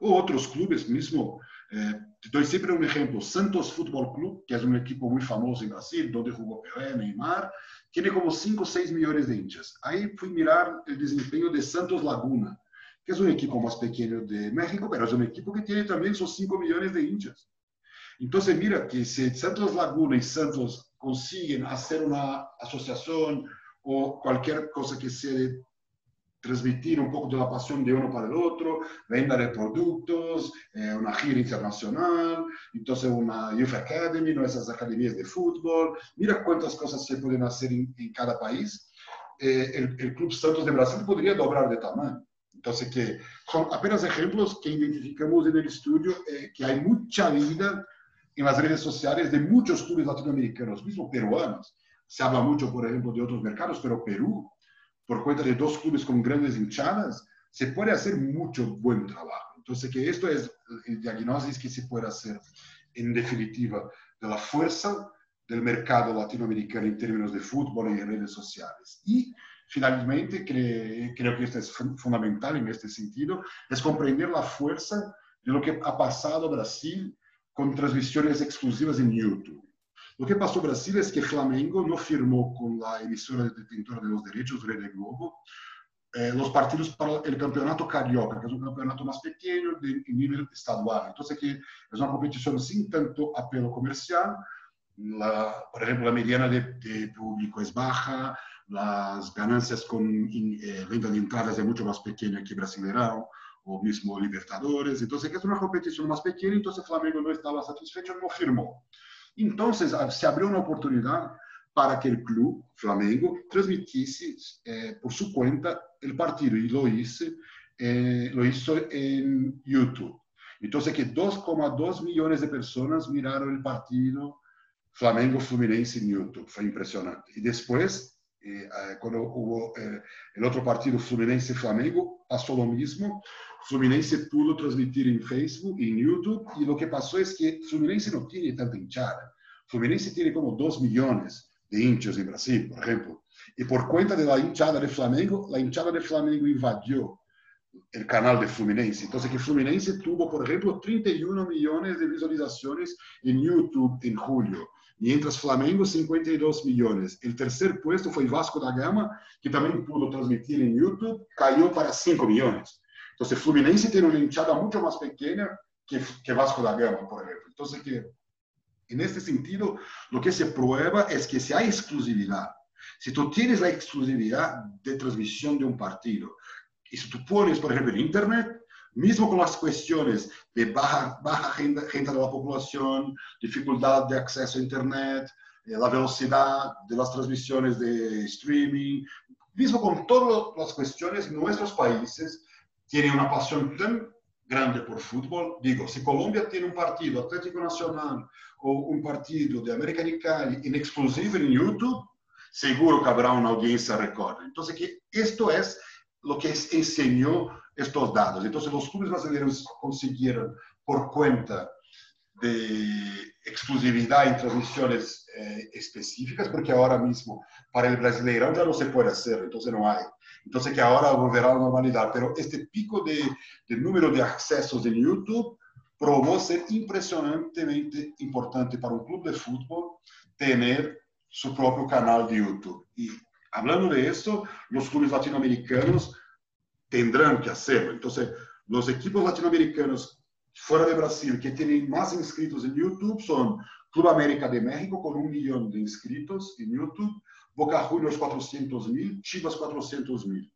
o 0.00 0.16
otros 0.16 0.48
clubes 0.48 0.88
mismo 0.88 1.40
eh, 1.72 1.94
te 2.20 2.28
doy 2.30 2.44
siempre 2.44 2.72
un 2.72 2.84
ejemplo. 2.84 3.20
Santos 3.20 3.72
Fútbol 3.72 4.12
Club, 4.14 4.44
que 4.46 4.56
es 4.56 4.64
un 4.64 4.74
equipo 4.74 5.08
muy 5.08 5.22
famoso 5.22 5.62
en 5.62 5.70
Brasil, 5.70 6.10
donde 6.10 6.32
jugó 6.32 6.62
Pelé, 6.62 6.96
Neymar, 6.96 7.50
tiene 7.92 8.10
como 8.10 8.30
5 8.30 8.62
o 8.62 8.66
6 8.66 8.92
millones 8.92 9.28
de 9.28 9.36
hinchas. 9.36 9.74
Ahí 9.82 10.08
fui 10.16 10.30
mirar 10.30 10.82
el 10.86 10.98
desempeño 10.98 11.50
de 11.50 11.62
Santos 11.62 12.02
Laguna, 12.02 12.60
que 13.04 13.12
es 13.12 13.20
un 13.20 13.30
equipo 13.30 13.60
más 13.60 13.76
pequeño 13.76 14.22
de 14.22 14.50
México, 14.50 14.88
pero 14.90 15.04
es 15.04 15.12
un 15.12 15.22
equipo 15.22 15.52
que 15.52 15.62
tiene 15.62 15.84
también 15.84 16.12
esos 16.12 16.34
5 16.36 16.58
millones 16.58 16.92
de 16.92 17.02
hinchas. 17.02 17.48
Entonces, 18.20 18.56
mira 18.58 18.86
que 18.86 19.04
si 19.04 19.30
Santos 19.30 19.74
Laguna 19.74 20.16
y 20.16 20.22
Santos 20.22 20.92
consiguen 20.98 21.64
hacer 21.64 22.04
una 22.04 22.48
asociación 22.60 23.46
o 23.82 24.20
cualquier 24.20 24.70
cosa 24.70 24.98
que 24.98 25.08
sea 25.08 25.32
de 25.32 25.64
transmitir 26.42 27.00
un 27.00 27.10
poco 27.10 27.28
de 27.28 27.38
la 27.38 27.48
pasión 27.48 27.82
de 27.82 27.94
uno 27.94 28.12
para 28.12 28.26
el 28.26 28.34
otro, 28.34 28.80
venta 29.08 29.38
de 29.38 29.48
productos, 29.48 30.52
eh, 30.74 30.94
una 30.94 31.14
gira 31.14 31.40
internacional, 31.40 32.44
entonces 32.74 33.10
una 33.10 33.56
Youth 33.56 33.74
Academy, 33.74 34.34
nuestras 34.34 34.68
academias 34.68 35.16
de 35.16 35.24
fútbol. 35.24 35.98
Mira 36.16 36.44
cuántas 36.44 36.76
cosas 36.76 37.06
se 37.06 37.16
pueden 37.16 37.42
hacer 37.42 37.72
en, 37.72 37.94
cada 38.14 38.38
país. 38.38 38.90
Eh, 39.38 39.70
el, 39.74 39.96
el, 39.98 40.14
Club 40.14 40.32
Santos 40.32 40.66
de 40.66 40.72
Brasil 40.72 41.04
podría 41.06 41.34
doblar 41.34 41.70
de 41.70 41.78
tamaño. 41.78 42.22
Entonces, 42.52 42.90
que 42.90 43.18
son 43.50 43.68
apenas 43.72 44.04
ejemplos 44.04 44.60
que 44.62 44.70
identificamos 44.70 45.46
en 45.46 45.56
el 45.56 45.66
estudio, 45.66 46.12
eh, 46.30 46.52
que 46.54 46.64
hay 46.66 46.80
mucha 46.82 47.30
vida 47.30 47.86
en 48.40 48.46
las 48.46 48.60
redes 48.60 48.80
sociales 48.80 49.30
de 49.30 49.40
muchos 49.40 49.82
clubes 49.84 50.06
latinoamericanos, 50.06 50.84
mismo 50.84 51.10
peruanos. 51.10 51.76
Se 52.06 52.22
habla 52.22 52.40
mucho, 52.40 52.72
por 52.72 52.86
ejemplo, 52.86 53.12
de 53.12 53.22
otros 53.22 53.42
mercados, 53.42 53.80
pero 53.80 54.04
Perú 54.04 54.50
por 55.10 55.24
cuenta 55.24 55.42
de 55.42 55.56
dos 55.56 55.76
clubes 55.78 56.04
con 56.04 56.22
grandes 56.22 56.56
hinchadas, 56.56 57.26
se 57.50 57.66
puede 57.72 57.90
hacer 57.90 58.16
mucho 58.16 58.76
buen 58.76 59.08
trabajo. 59.08 59.54
Entonces, 59.56 59.90
que 59.90 60.08
esto 60.08 60.28
es 60.28 60.48
el 60.86 61.00
diagnóstico 61.00 61.62
que 61.62 61.68
se 61.68 61.82
puede 61.88 62.06
hacer 62.06 62.40
en 62.94 63.12
definitiva 63.12 63.90
de 64.20 64.28
la 64.28 64.38
fuerza 64.38 65.10
del 65.48 65.62
mercado 65.62 66.14
latinoamericano 66.14 66.86
en 66.86 66.96
términos 66.96 67.32
de 67.32 67.40
fútbol 67.40 67.90
y 67.90 68.04
redes 68.04 68.30
sociales. 68.30 69.02
Y 69.04 69.34
finalmente, 69.66 70.44
creo 70.44 71.36
que 71.36 71.42
esto 71.42 71.58
es 71.58 71.72
fundamental 71.96 72.54
en 72.54 72.68
este 72.68 72.88
sentido, 72.88 73.42
es 73.68 73.82
comprender 73.82 74.28
la 74.28 74.42
fuerza 74.42 75.12
de 75.42 75.52
lo 75.52 75.60
que 75.60 75.80
ha 75.82 75.98
pasado 75.98 76.48
Brasil 76.48 77.18
con 77.52 77.74
transmisiones 77.74 78.40
exclusivas 78.40 78.98
en 78.98 79.12
YouTube. 79.12 79.62
Lo 80.18 80.26
que 80.26 80.36
pasó 80.36 80.60
en 80.60 80.66
Brasil 80.66 80.98
es 80.98 81.10
que 81.10 81.22
Flamengo 81.22 81.86
no 81.86 81.96
firmó 81.96 82.54
con 82.54 82.78
la 82.78 83.00
emisora 83.00 83.44
detentora 83.44 84.00
de 84.02 84.08
los 84.08 84.22
derechos, 84.24 84.66
Rede 84.66 84.90
Globo, 84.90 85.38
eh, 86.12 86.32
los 86.34 86.50
partidos 86.50 86.94
para 86.96 87.20
el 87.24 87.38
campeonato 87.38 87.86
carioca, 87.86 88.40
que 88.40 88.46
es 88.46 88.52
un 88.52 88.64
campeonato 88.64 89.04
más 89.04 89.20
pequeño 89.20 89.78
de, 89.80 90.02
nivel 90.08 90.48
estadual. 90.52 91.08
Entonces, 91.08 91.38
que 91.38 91.50
es 91.52 92.00
una 92.00 92.10
competición 92.10 92.58
sin 92.60 92.90
tanto 92.90 93.32
apelo 93.38 93.70
comercial. 93.70 94.36
La, 94.96 95.54
por 95.72 95.82
ejemplo, 95.82 96.06
la 96.06 96.12
mediana 96.12 96.48
de, 96.48 96.74
de, 96.74 97.08
público 97.16 97.60
es 97.60 97.72
baja, 97.72 98.36
las 98.70 99.32
ganancias 99.34 99.84
con 99.84 100.28
eh, 100.32 100.86
venta 100.88 101.08
de 101.08 101.18
entradas 101.18 101.58
es 101.58 101.64
mucho 101.64 101.84
más 101.84 102.00
pequeña 102.00 102.42
que 102.44 102.54
Brasileirão 102.54 103.26
o 103.76 103.82
mismo 103.82 104.18
Libertadores. 104.20 105.02
Entonces, 105.02 105.30
que 105.30 105.36
es 105.36 105.44
una 105.44 105.58
competición 105.58 106.08
más 106.08 106.20
pequeña, 106.20 106.54
entonces 106.54 106.86
Flamengo 106.86 107.20
no 107.20 107.30
estaba 107.30 107.62
satisfecho, 107.62 108.14
no 108.20 108.28
firmó. 108.28 108.84
Entonces, 109.36 109.94
se 110.10 110.26
abrió 110.26 110.48
una 110.48 110.58
oportunidad 110.58 111.32
para 111.72 111.98
que 112.00 112.08
el 112.08 112.22
club 112.24 112.64
Flamengo 112.74 113.38
transmitiese 113.48 114.36
eh, 114.64 114.98
por 115.00 115.12
su 115.12 115.32
cuenta 115.32 115.80
el 116.00 116.16
partido 116.16 116.56
y 116.56 116.68
lo 116.68 116.88
hizo, 116.88 117.24
eh, 117.78 118.30
lo 118.34 118.44
hizo 118.44 118.76
en 118.90 119.62
YouTube. 119.64 120.20
Entonces 120.60 120.92
que 120.92 121.06
2,2 121.06 122.02
millones 122.02 122.40
de 122.42 122.48
personas 122.48 123.08
miraron 123.08 123.54
el 123.54 123.62
partido 123.62 124.40
Flamengo-Fluminense 124.92 126.00
en 126.00 126.08
YouTube. 126.08 126.48
Fue 126.48 126.64
impresionante. 126.64 127.32
Y 127.36 127.40
después, 127.40 128.19
eh, 128.42 128.64
eh, 128.64 128.96
cuando 128.98 129.22
hubo 129.22 129.76
eh, 129.76 130.00
el 130.34 130.44
otro 130.44 130.64
partido 130.64 130.98
Fluminense-Flamengo, 130.98 132.24
pasó 132.28 132.56
lo 132.56 132.64
mismo. 132.66 133.22
Fluminense 133.64 134.26
pudo 134.30 134.56
transmitir 134.56 135.08
en 135.08 135.20
Facebook, 135.20 135.78
en 135.80 135.98
YouTube, 135.98 136.46
y 136.58 136.64
lo 136.64 136.76
que 136.76 136.86
pasó 136.86 137.18
es 137.18 137.36
que 137.36 137.60
Fluminense 137.68 138.10
no 138.10 138.26
tiene 138.26 138.54
tanta 138.54 138.76
hinchada. 138.76 139.34
Fluminense 139.66 140.12
tiene 140.12 140.32
como 140.32 140.52
2 140.52 140.80
millones 140.80 141.50
de 141.68 141.82
hinchas 141.82 142.16
en 142.16 142.26
Brasil, 142.26 142.68
por 142.68 142.82
ejemplo. 142.82 143.24
Y 143.56 143.64
por 143.64 143.86
cuenta 143.88 144.16
de 144.16 144.24
la 144.24 144.38
hinchada 144.38 144.80
de 144.80 144.88
Flamengo, 144.88 145.46
la 145.50 145.58
hinchada 145.58 145.92
de 145.92 146.00
Flamengo 146.00 146.46
invadió 146.46 147.20
el 147.92 148.06
canal 148.06 148.40
de 148.40 148.48
Fluminense. 148.48 149.04
Entonces, 149.04 149.30
que 149.30 149.38
Fluminense 149.38 149.98
tuvo, 150.00 150.30
por 150.30 150.44
ejemplo, 150.44 150.80
31 150.80 151.46
millones 151.46 151.98
de 151.98 152.08
visualizaciones 152.08 152.96
en 153.22 153.40
YouTube 153.40 153.98
en 154.02 154.16
julio, 154.16 154.68
mientras 155.00 155.38
Flamengo 155.38 155.84
52 155.84 156.64
millones. 156.66 157.18
El 157.22 157.34
tercer 157.34 157.80
puesto 157.80 158.10
fue 158.10 158.26
Vasco 158.26 158.60
da 158.60 158.72
Gama, 158.76 159.18
que 159.40 159.50
también 159.50 159.84
pudo 159.84 160.10
transmitir 160.10 160.60
en 160.60 160.78
YouTube, 160.78 161.26
cayó 161.36 161.72
para 161.72 161.92
5 161.92 162.26
millones. 162.26 162.80
Entonces, 163.12 163.38
Fluminense 163.38 163.90
tiene 163.90 164.08
una 164.08 164.18
hinchada 164.18 164.54
mucho 164.54 164.80
más 164.80 164.98
pequeña 164.98 165.48
que, 165.86 166.00
que 166.22 166.32
Vasco 166.32 166.62
da 166.62 166.76
Gama, 166.76 167.08
por 167.08 167.24
ejemplo. 167.24 167.48
Entonces, 167.48 167.82
que 167.82 168.10
en 168.88 169.00
este 169.00 169.20
sentido, 169.20 169.78
lo 170.10 170.20
que 170.20 170.32
se 170.32 170.46
prueba 170.46 171.02
es 171.02 171.26
que 171.26 171.40
si 171.40 171.52
hay 171.52 171.66
exclusividad, 171.66 172.50
si 172.98 173.12
tú 173.12 173.30
tienes 173.30 173.60
la 173.60 173.70
exclusividad 173.70 174.64
de 174.82 174.96
transmisión 174.96 175.58
de 175.58 175.64
un 175.64 175.76
partido, 175.76 176.36
y 176.90 176.96
si 176.96 177.08
tú 177.08 177.24
pones, 177.24 177.58
por 177.58 177.72
ejemplo, 177.72 177.94
en 177.94 178.00
Internet, 178.00 178.59
mismo 178.94 179.28
con 179.28 179.38
las 179.38 179.56
cuestiones 179.56 180.30
de 180.54 180.66
baja, 180.66 181.18
baja 181.22 181.52
gente, 181.52 181.80
de 181.80 182.04
la 182.04 182.30
población, 182.30 183.14
dificultad 183.40 184.06
de 184.06 184.18
acceso 184.18 184.58
a 184.58 184.62
Internet, 184.62 185.30
eh, 185.66 185.72
la 185.78 185.88
velocidad 185.88 186.72
de 186.88 186.96
las 186.96 187.12
transmisiones 187.12 187.78
de 187.78 188.24
streaming, 188.24 189.04
mismo 189.54 189.80
con 189.80 190.06
todas 190.06 190.54
las 190.56 190.74
cuestiones, 190.74 191.30
nuestros 191.30 191.72
países 191.72 192.44
tienen 192.86 193.12
una 193.12 193.30
pasión 193.30 193.76
tan 193.76 194.08
grande 194.46 194.80
por 194.80 194.98
fútbol. 194.98 195.56
Digo, 195.62 195.86
si 195.86 196.02
Colombia 196.02 196.48
tiene 196.48 196.66
un 196.66 196.74
partido 196.74 197.22
Atlético 197.22 197.60
Nacional 197.60 198.26
o 198.58 198.72
un 198.72 199.02
partido 199.02 199.62
de 199.62 199.72
América 199.72 200.02
Cali 200.20 200.60
en 200.64 200.74
exclusivo 200.74 201.36
en 201.36 201.50
YouTube, 201.50 202.04
seguro 202.50 203.02
que 203.02 203.08
habrá 203.08 203.32
una 203.32 203.50
audiencia 203.50 203.96
récord. 203.96 204.42
Entonces, 204.42 204.74
que 204.74 204.98
esto 205.12 205.50
es 205.50 205.80
lo 206.22 206.36
que 206.36 206.48
enseñó 206.48 207.59
estos 207.76 208.12
datos. 208.14 208.44
Entonces, 208.44 208.72
los 208.72 208.88
clubes 208.90 209.10
brasileños 209.10 209.64
consiguieron, 209.80 210.54
por 210.84 211.10
cuenta 211.10 211.70
de 212.40 213.32
exclusividad 213.44 214.26
en 214.26 214.36
transmisiones 214.38 215.26
eh, 215.36 215.70
específicas, 215.72 216.48
porque 216.48 216.72
ahora 216.72 216.98
mismo 216.98 217.44
para 217.72 217.88
el 217.88 217.96
brasileiro 217.96 218.52
ya 218.52 218.64
no 218.64 218.72
se 218.72 218.86
puede 218.86 219.10
hacer, 219.10 219.44
entonces 219.44 219.72
no 219.72 219.88
hay. 219.88 220.04
Entonces 220.44 220.72
que 220.72 220.80
ahora 220.80 221.12
volverá 221.12 221.50
a 221.50 221.54
la 221.54 221.60
normalidad, 221.60 222.10
pero 222.12 222.34
este 222.36 222.66
pico 222.66 223.02
de, 223.04 223.22
de 223.68 223.76
número 223.76 224.10
de 224.10 224.22
accesos 224.22 224.84
en 224.86 224.94
YouTube 224.94 225.58
probó 225.98 226.40
ser 226.40 226.64
impresionantemente 226.70 228.14
importante 228.18 228.78
para 228.78 228.94
un 228.94 229.04
club 229.04 229.24
de 229.24 229.34
fútbol 229.34 229.98
tener 230.36 230.98
su 231.28 231.54
propio 231.54 231.86
canal 231.86 232.26
de 232.26 232.38
YouTube. 232.38 232.88
Y 232.96 233.10
hablando 233.52 233.94
de 233.94 234.08
esto, 234.08 234.44
los 234.70 234.88
clubes 234.88 235.10
latinoamericanos 235.10 236.16
tendrán 236.90 237.40
que 237.40 237.48
hacerlo. 237.48 237.92
Entonces, 237.92 238.30
los 238.66 238.88
equipos 238.88 239.24
latinoamericanos 239.24 240.22
fuera 240.54 240.84
de 240.84 240.94
Brasil 240.94 241.40
que 241.40 241.52
tienen 241.52 241.88
más 241.88 242.12
inscritos 242.12 242.64
en 242.64 242.74
YouTube 242.74 243.22
son 243.22 243.58
Club 243.90 244.08
América 244.08 244.48
de 244.48 244.60
México 244.60 245.02
con 245.02 245.16
un 245.16 245.30
millón 245.30 245.70
de 245.70 245.80
inscritos 245.80 246.54
en 246.58 246.72
YouTube, 246.72 247.22
Boca 247.54 247.80
Juniors 247.84 248.18
400 248.18 248.88
mil, 248.88 249.22
Chivas 249.22 249.56
400 249.56 250.26
mil. 250.26 250.52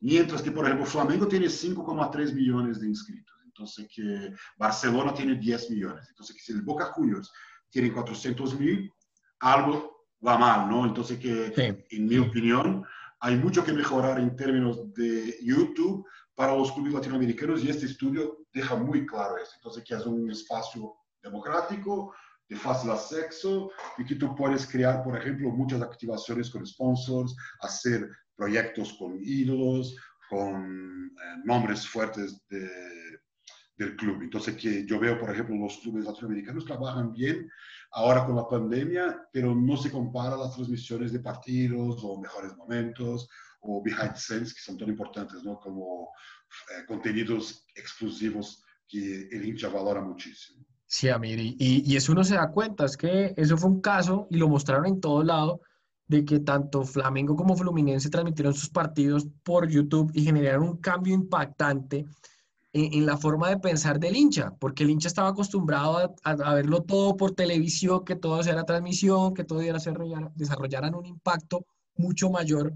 Mientras 0.00 0.42
que, 0.42 0.50
por 0.50 0.64
ejemplo, 0.66 0.84
Flamengo 0.84 1.26
tiene 1.26 1.46
5,3 1.46 2.34
millones 2.34 2.80
de 2.80 2.88
inscritos. 2.88 3.34
Entonces, 3.44 3.88
que 3.94 4.34
Barcelona 4.58 5.14
tiene 5.14 5.36
10 5.36 5.70
millones. 5.70 6.06
Entonces, 6.10 6.36
que 6.36 6.42
si 6.42 6.52
el 6.52 6.62
Boca 6.62 6.86
Juniors 6.86 7.32
tiene 7.70 7.90
400 7.92 8.58
mil, 8.60 8.92
algo 9.40 10.06
va 10.24 10.36
mal, 10.36 10.68
¿no? 10.68 10.84
Entonces, 10.84 11.18
que 11.18 11.84
en 11.90 12.06
mi 12.06 12.18
opinión, 12.18 12.84
hay 13.26 13.34
mucho 13.34 13.64
que 13.64 13.72
mejorar 13.72 14.20
en 14.20 14.36
términos 14.36 14.94
de 14.94 15.36
YouTube 15.42 16.06
para 16.36 16.54
los 16.54 16.70
clubes 16.70 16.92
latinoamericanos 16.92 17.64
y 17.64 17.68
este 17.68 17.86
estudio 17.86 18.46
deja 18.52 18.76
muy 18.76 19.04
claro 19.04 19.36
eso. 19.36 19.50
Entonces, 19.56 19.82
que 19.82 19.96
es 19.96 20.06
un 20.06 20.30
espacio 20.30 20.94
democrático, 21.20 22.14
de 22.48 22.54
fácil 22.54 22.92
acceso 22.92 23.72
y 23.98 24.04
que 24.04 24.14
tú 24.14 24.32
puedes 24.36 24.64
crear, 24.68 25.02
por 25.02 25.18
ejemplo, 25.18 25.50
muchas 25.50 25.82
activaciones 25.82 26.50
con 26.50 26.64
sponsors, 26.64 27.34
hacer 27.62 28.08
proyectos 28.36 28.92
con 28.96 29.18
ídolos, 29.20 29.96
con 30.30 31.06
eh, 31.06 31.42
nombres 31.44 31.84
fuertes 31.84 32.46
de, 32.48 32.70
del 33.76 33.96
club. 33.96 34.22
Entonces, 34.22 34.54
que 34.54 34.86
yo 34.86 35.00
veo, 35.00 35.18
por 35.18 35.30
ejemplo, 35.30 35.56
los 35.56 35.78
clubes 35.78 36.04
latinoamericanos 36.04 36.64
trabajan 36.64 37.12
bien 37.12 37.50
ahora 37.96 38.26
con 38.26 38.36
la 38.36 38.46
pandemia, 38.46 39.26
pero 39.32 39.54
no 39.54 39.76
se 39.76 39.90
compara 39.90 40.36
las 40.36 40.54
transmisiones 40.54 41.12
de 41.12 41.20
partidos 41.20 42.04
o 42.04 42.20
mejores 42.20 42.54
momentos 42.54 43.26
o 43.60 43.82
behind 43.82 44.12
the 44.12 44.20
scenes, 44.20 44.54
que 44.54 44.60
son 44.60 44.76
tan 44.76 44.90
importantes, 44.90 45.42
¿no? 45.42 45.58
Como 45.58 46.10
eh, 46.70 46.84
contenidos 46.86 47.66
exclusivos 47.74 48.62
que 48.86 49.28
el 49.32 49.46
hincha 49.46 49.68
valora 49.68 50.02
muchísimo. 50.02 50.62
Sí, 50.86 51.08
Amir, 51.08 51.40
y, 51.40 51.56
y 51.58 51.96
eso 51.96 52.12
uno 52.12 52.22
se 52.22 52.34
da 52.34 52.50
cuenta, 52.50 52.84
es 52.84 52.96
que 52.98 53.32
eso 53.34 53.56
fue 53.56 53.70
un 53.70 53.80
caso 53.80 54.28
y 54.30 54.36
lo 54.36 54.48
mostraron 54.48 54.86
en 54.86 55.00
todo 55.00 55.24
lado 55.24 55.62
de 56.06 56.24
que 56.24 56.40
tanto 56.40 56.84
Flamengo 56.84 57.34
como 57.34 57.56
Fluminense 57.56 58.10
transmitieron 58.10 58.52
sus 58.52 58.68
partidos 58.68 59.26
por 59.42 59.68
YouTube 59.68 60.10
y 60.14 60.22
generaron 60.22 60.68
un 60.68 60.76
cambio 60.76 61.14
impactante 61.14 62.04
en, 62.76 63.06
la 63.06 63.16
forma 63.16 63.48
de 63.48 63.58
pensar 63.58 63.98
del 63.98 64.16
hincha, 64.16 64.54
porque 64.58 64.82
el 64.82 64.90
hincha 64.90 65.08
estaba 65.08 65.28
acostumbrado 65.28 66.14
a, 66.22 66.54
verlo 66.54 66.82
todo 66.82 67.16
por 67.16 67.32
televisión, 67.32 68.04
que 68.04 68.16
todo 68.16 68.40
era 68.42 68.64
transmisión, 68.64 69.32
que 69.32 69.44
todo 69.44 69.62
era 69.62 69.78
desarrollar, 70.34 70.94
un 70.94 71.06
impacto 71.06 71.66
mucho 71.96 72.30
mayor 72.30 72.74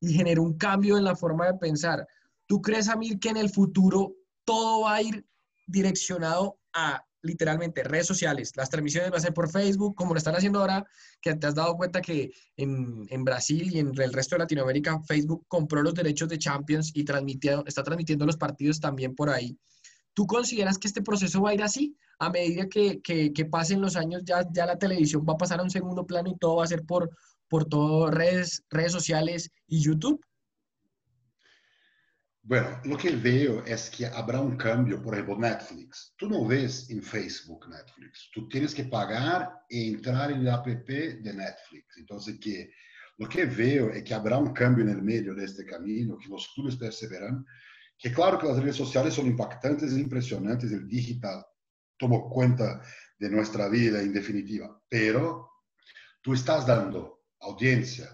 y 0.00 0.12
generó 0.12 0.42
un 0.42 0.58
cambio 0.58 0.98
en 0.98 1.04
la 1.04 1.16
forma 1.16 1.46
de 1.46 1.54
pensar. 1.54 2.06
¿Tú 2.46 2.60
crees, 2.60 2.88
Amir, 2.88 3.18
que 3.18 3.30
en 3.30 3.38
el 3.38 3.50
futuro 3.50 4.14
todo 4.44 4.82
va 4.82 4.96
a 4.96 5.02
ir 5.02 5.26
direccionado 5.66 6.58
a 6.72 7.02
literalmente 7.28 7.84
redes 7.84 8.06
sociales. 8.06 8.52
Las 8.56 8.70
transmisiones 8.70 9.10
van 9.10 9.18
a 9.18 9.22
ser 9.22 9.34
por 9.34 9.50
Facebook, 9.50 9.94
como 9.94 10.14
lo 10.14 10.18
están 10.18 10.34
haciendo 10.34 10.60
ahora, 10.60 10.84
que 11.20 11.34
te 11.34 11.46
has 11.46 11.54
dado 11.54 11.76
cuenta 11.76 12.00
que 12.00 12.32
en, 12.56 13.06
en, 13.08 13.24
Brasil 13.24 13.70
y 13.72 13.78
en 13.78 13.92
el 14.00 14.12
resto 14.12 14.34
de 14.34 14.40
Latinoamérica, 14.40 15.00
Facebook 15.02 15.44
compró 15.48 15.82
los 15.82 15.94
derechos 15.94 16.28
de 16.28 16.38
Champions 16.38 16.90
y 16.94 17.00
está 17.02 17.82
transmitiendo 17.82 18.26
los 18.26 18.36
partidos 18.36 18.80
también 18.80 19.14
por 19.14 19.30
ahí. 19.30 19.56
¿Tú 20.14 20.26
consideras 20.26 20.78
que 20.78 20.88
este 20.88 21.02
proceso 21.02 21.42
va 21.42 21.50
a 21.50 21.54
ir 21.54 21.62
así? 21.62 21.96
A 22.18 22.30
medida 22.30 22.68
que, 22.68 23.00
que, 23.00 23.32
que 23.32 23.44
pasen 23.44 23.80
los 23.80 23.94
años, 23.94 24.22
ya, 24.24 24.44
ya 24.50 24.66
la 24.66 24.76
televisión 24.76 25.24
va 25.28 25.34
a 25.34 25.38
pasar 25.38 25.60
a 25.60 25.62
un 25.62 25.70
segundo 25.70 26.04
plano 26.06 26.28
y 26.28 26.36
todo 26.38 26.56
va 26.56 26.64
a 26.64 26.66
ser 26.66 26.84
por, 26.84 27.10
por 27.48 27.66
todo 27.66 28.10
redes, 28.10 28.64
redes 28.70 28.90
sociales 28.90 29.52
y 29.66 29.80
YouTube. 29.80 30.20
Bueno, 32.48 32.80
lo 32.84 32.96
que 32.96 33.10
veo 33.10 33.62
es 33.66 33.90
que 33.90 34.06
habrá 34.06 34.40
un 34.40 34.56
cambio, 34.56 35.02
por 35.02 35.12
ejemplo, 35.12 35.36
Netflix. 35.36 36.14
Tú 36.16 36.30
no 36.30 36.46
ves 36.46 36.88
en 36.88 37.02
Facebook 37.02 37.68
Netflix. 37.68 38.30
Tú 38.32 38.48
tienes 38.48 38.74
que 38.74 38.84
pagar 38.84 39.66
e 39.68 39.88
entrar 39.88 40.30
en 40.30 40.40
el 40.40 40.48
app 40.48 40.66
de 40.66 41.20
Netflix. 41.34 41.98
Entonces, 41.98 42.38
que 42.40 42.72
lo 43.18 43.28
que 43.28 43.44
veo 43.44 43.90
es 43.90 44.02
que 44.02 44.14
habrá 44.14 44.38
un 44.38 44.54
cambio 44.54 44.82
en 44.82 44.92
el 44.92 45.02
medio 45.02 45.34
de 45.34 45.44
este 45.44 45.66
camino, 45.66 46.16
que 46.16 46.30
los 46.30 46.48
clubes 46.54 46.76
perseveran, 46.76 47.44
que 47.98 48.10
claro 48.14 48.38
que 48.38 48.46
las 48.46 48.58
redes 48.58 48.76
sociales 48.76 49.12
son 49.12 49.26
impactantes 49.26 49.92
e 49.92 50.00
impresionantes, 50.00 50.72
el 50.72 50.88
digital 50.88 51.44
tomó 51.98 52.30
cuenta 52.30 52.80
de 53.18 53.28
nuestra 53.28 53.68
vida 53.68 54.00
en 54.00 54.14
definitiva, 54.14 54.80
pero 54.88 55.50
tú 56.22 56.32
estás 56.32 56.66
dando 56.66 57.24
audiencia, 57.40 58.08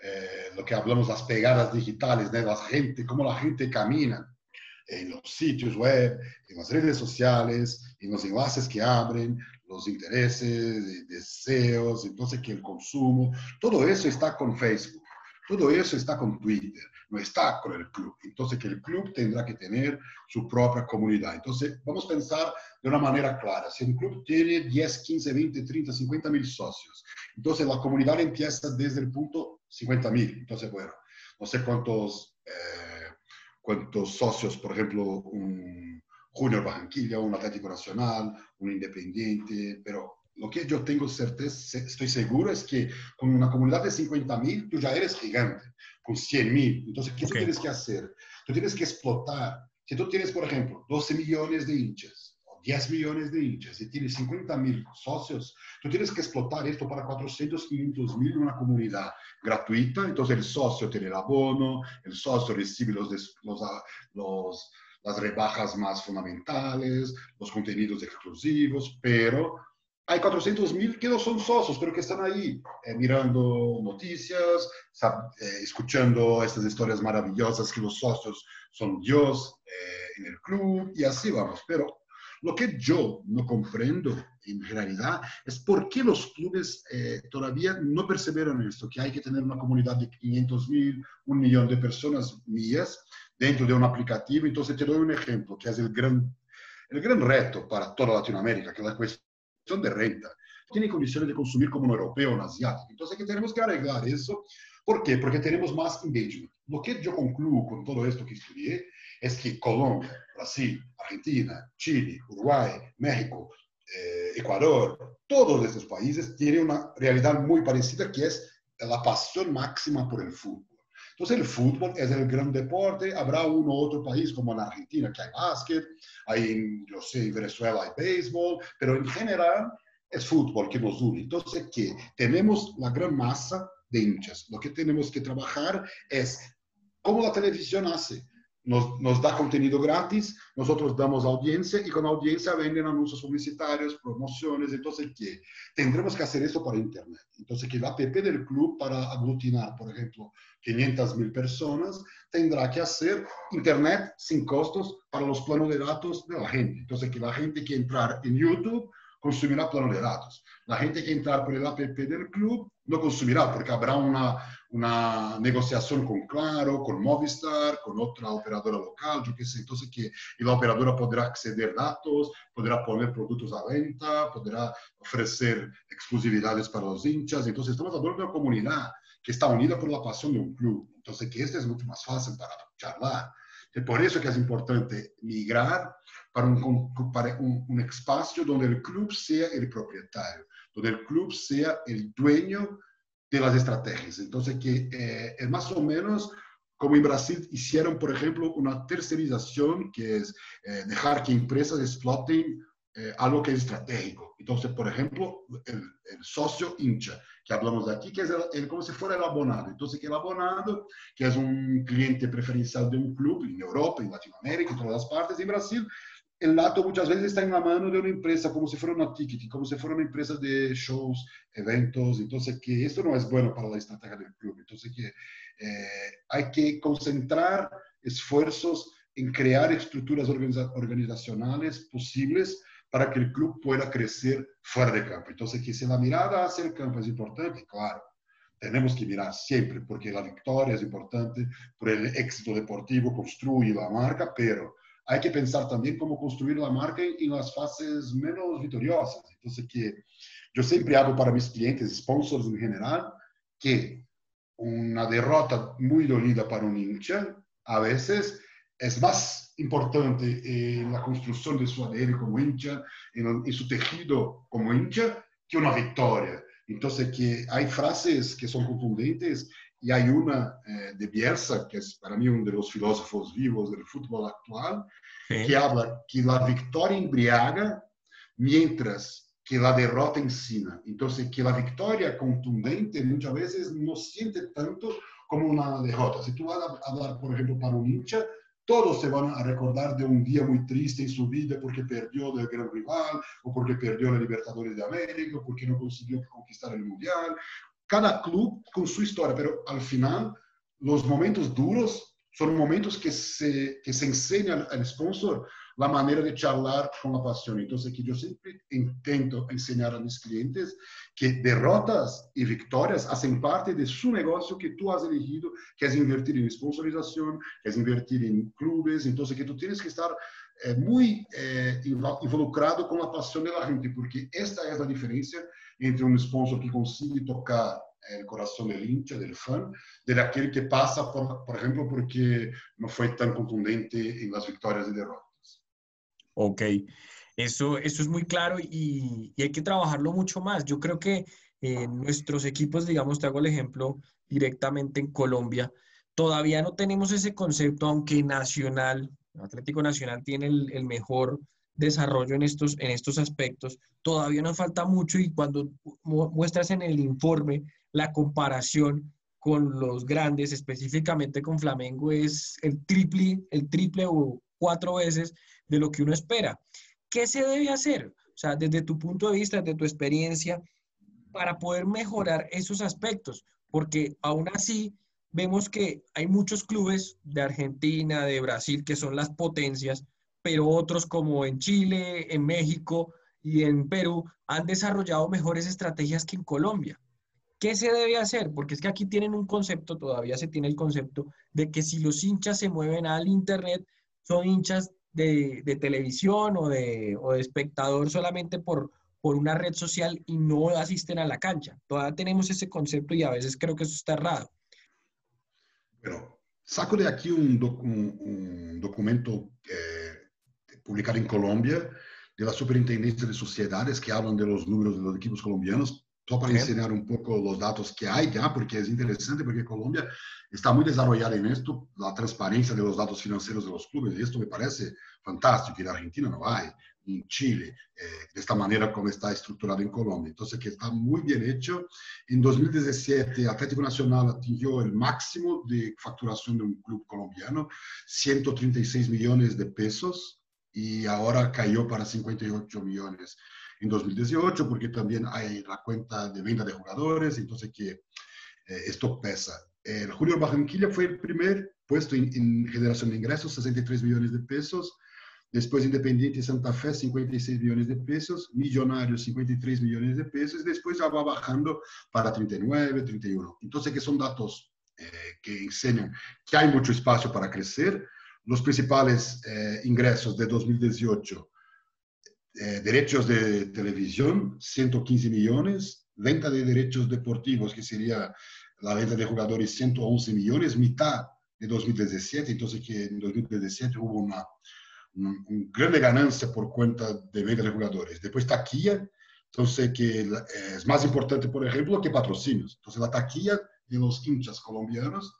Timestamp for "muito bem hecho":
430.90-431.84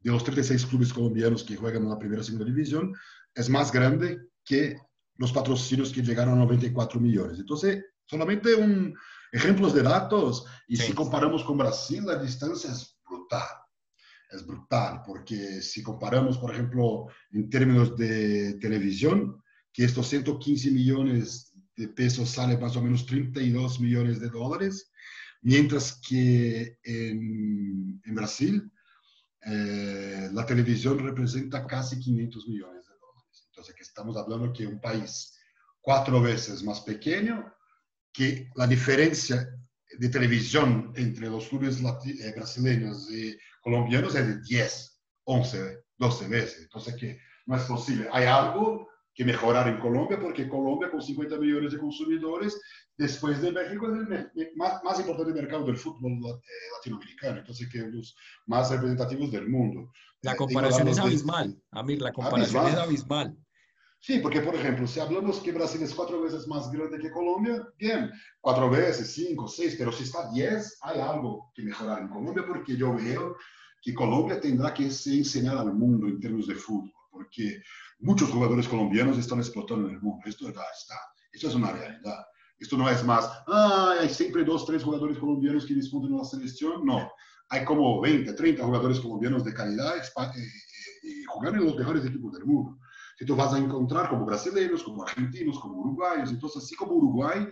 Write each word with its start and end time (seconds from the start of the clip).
de 0.00 0.10
los 0.10 0.24
36 0.24 0.66
clubes 0.66 0.92
colombianos 0.92 1.44
que 1.44 1.56
juegan 1.56 1.84
en 1.84 1.90
la 1.90 1.98
primera 1.98 2.22
y 2.22 2.24
segunda 2.24 2.44
división, 2.46 2.92
es 3.34 3.48
más 3.48 3.70
grande 3.70 4.18
que 4.44 4.76
los 5.16 5.32
patrocinios 5.32 5.92
que 5.92 6.02
llegaron 6.02 6.34
a 6.34 6.44
94 6.44 7.00
millones. 7.00 7.38
Entonces, 7.38 7.84
solamente 8.06 8.54
un 8.54 8.94
ejemplos 9.34 9.74
de 9.74 9.82
datos, 9.82 10.46
y 10.68 10.76
sí. 10.76 10.84
si 10.84 10.92
comparamos 10.92 11.42
con 11.42 11.58
Brasil, 11.58 12.04
la 12.06 12.22
distancia 12.22 12.70
es 12.70 12.96
brutal. 13.08 13.48
Es 14.30 14.46
brutal, 14.46 15.02
porque 15.04 15.60
si 15.60 15.82
comparamos, 15.82 16.38
por 16.38 16.52
ejemplo, 16.52 17.06
en 17.32 17.50
términos 17.50 17.96
de 17.96 18.54
televisión, 18.54 19.42
que 19.72 19.84
estos 19.84 20.08
115 20.08 20.70
millones 20.70 21.52
de 21.76 21.88
pesos 21.88 22.30
salen 22.30 22.60
más 22.60 22.76
o 22.76 22.82
menos 22.82 23.06
32 23.06 23.80
millones 23.80 24.20
de 24.20 24.30
dólares, 24.30 24.92
mientras 25.42 26.00
que 26.00 26.78
en, 26.84 28.00
en 28.04 28.14
Brasil 28.14 28.70
eh, 29.46 30.30
la 30.32 30.46
televisión 30.46 30.98
representa 31.00 31.66
casi 31.66 31.98
500 31.98 32.48
millones 32.48 32.83
Entonces, 33.64 33.76
que 33.76 33.82
estamos 33.88 34.16
hablando 34.18 34.52
que 34.52 34.66
un 34.66 34.78
país 34.78 35.38
cuatro 35.80 36.20
veces 36.20 36.62
más 36.62 36.82
pequeño, 36.82 37.50
que 38.12 38.50
la 38.56 38.66
diferencia 38.66 39.48
de 39.98 40.08
televisión 40.10 40.92
entre 40.96 41.30
los 41.30 41.48
clubes 41.48 41.80
eh, 41.80 42.32
brasileños 42.36 43.10
y 43.10 43.34
colombianos 43.62 44.14
es 44.16 44.26
de 44.26 44.40
10, 44.42 45.00
11, 45.24 45.84
12 45.96 46.28
veces. 46.28 46.62
Entonces, 46.62 46.94
que 46.96 47.18
no 47.46 47.56
es 47.56 47.62
posible. 47.62 48.06
Hay 48.12 48.26
algo 48.26 48.86
que 49.14 49.24
mejorar 49.24 49.68
en 49.68 49.78
Colombia, 49.78 50.20
porque 50.20 50.46
Colombia, 50.46 50.90
con 50.90 51.00
50 51.00 51.38
millones 51.38 51.72
de 51.72 51.78
consumidores, 51.78 52.60
después 52.98 53.40
de 53.40 53.52
México, 53.52 53.86
es 53.94 54.30
el 54.34 54.50
más, 54.56 54.82
más 54.82 54.98
importante 54.98 55.32
mercado 55.32 55.64
del 55.64 55.78
fútbol 55.78 56.12
eh, 56.12 56.40
latinoamericano. 56.76 57.38
Entonces, 57.38 57.68
que 57.70 57.78
es 57.78 57.86
los 57.86 58.16
más 58.46 58.70
representativos 58.70 59.30
del 59.30 59.48
mundo. 59.48 59.90
La 60.20 60.32
eh, 60.32 60.36
comparación 60.36 60.88
es 60.88 60.98
abismal, 60.98 61.56
Amir, 61.70 62.02
la 62.02 62.12
comparación 62.12 62.66
abismal. 62.66 62.72
es 62.72 62.88
abismal. 62.88 63.38
Sí, 64.06 64.18
porque, 64.18 64.42
por 64.42 64.54
ejemplo, 64.54 64.86
si 64.86 65.00
hablamos 65.00 65.38
que 65.38 65.50
Brasil 65.50 65.82
es 65.82 65.94
cuatro 65.94 66.20
veces 66.20 66.46
más 66.46 66.70
grande 66.70 66.98
que 66.98 67.10
Colombia, 67.10 67.66
bien, 67.78 68.12
cuatro 68.38 68.68
veces, 68.68 69.14
cinco, 69.14 69.48
seis, 69.48 69.76
pero 69.78 69.90
si 69.90 70.02
está 70.02 70.30
diez, 70.30 70.76
hay 70.82 71.00
algo 71.00 71.50
que 71.54 71.62
mejorar 71.62 72.02
en 72.02 72.08
Colombia 72.08 72.44
porque 72.46 72.76
yo 72.76 72.94
veo 72.94 73.34
que 73.80 73.94
Colombia 73.94 74.38
tendrá 74.38 74.74
que 74.74 74.90
se 74.90 75.16
enseñar 75.16 75.56
al 75.56 75.72
mundo 75.72 76.06
en 76.06 76.20
términos 76.20 76.48
de 76.48 76.54
fútbol, 76.54 76.92
porque 77.10 77.62
muchos 78.00 78.28
jugadores 78.28 78.68
colombianos 78.68 79.16
están 79.16 79.38
explotando 79.38 79.88
en 79.88 79.94
el 79.94 80.02
mundo. 80.02 80.22
Esto 80.26 80.52
ya 80.52 80.64
está, 80.78 80.96
esto 81.32 81.48
es 81.48 81.54
una 81.54 81.72
realidad. 81.72 82.26
Esto 82.58 82.76
no 82.76 82.90
es 82.90 83.02
más, 83.04 83.24
ah, 83.46 83.96
hay 83.98 84.10
siempre 84.10 84.44
dos, 84.44 84.66
tres 84.66 84.84
jugadores 84.84 85.16
colombianos 85.16 85.64
que 85.64 85.72
disputan 85.72 86.14
la 86.14 86.24
selección. 86.24 86.84
No, 86.84 87.10
hay 87.48 87.64
como 87.64 88.02
20, 88.02 88.34
30 88.34 88.64
jugadores 88.64 89.00
colombianos 89.00 89.46
de 89.46 89.54
calidad 89.54 89.94
y 89.96 90.40
eh, 90.40 90.46
eh, 91.04 91.24
jugando 91.26 91.60
en 91.60 91.64
los 91.64 91.78
mejores 91.78 92.04
equipos 92.04 92.34
del 92.34 92.44
mundo 92.44 92.78
que 93.24 93.28
tú 93.28 93.36
vas 93.36 93.54
a 93.54 93.58
encontrar 93.58 94.10
como 94.10 94.26
brasileños, 94.26 94.82
como 94.82 95.02
argentinos, 95.02 95.58
como 95.58 95.78
uruguayos. 95.78 96.30
Entonces, 96.30 96.62
así 96.62 96.74
como 96.76 96.92
Uruguay, 96.92 97.48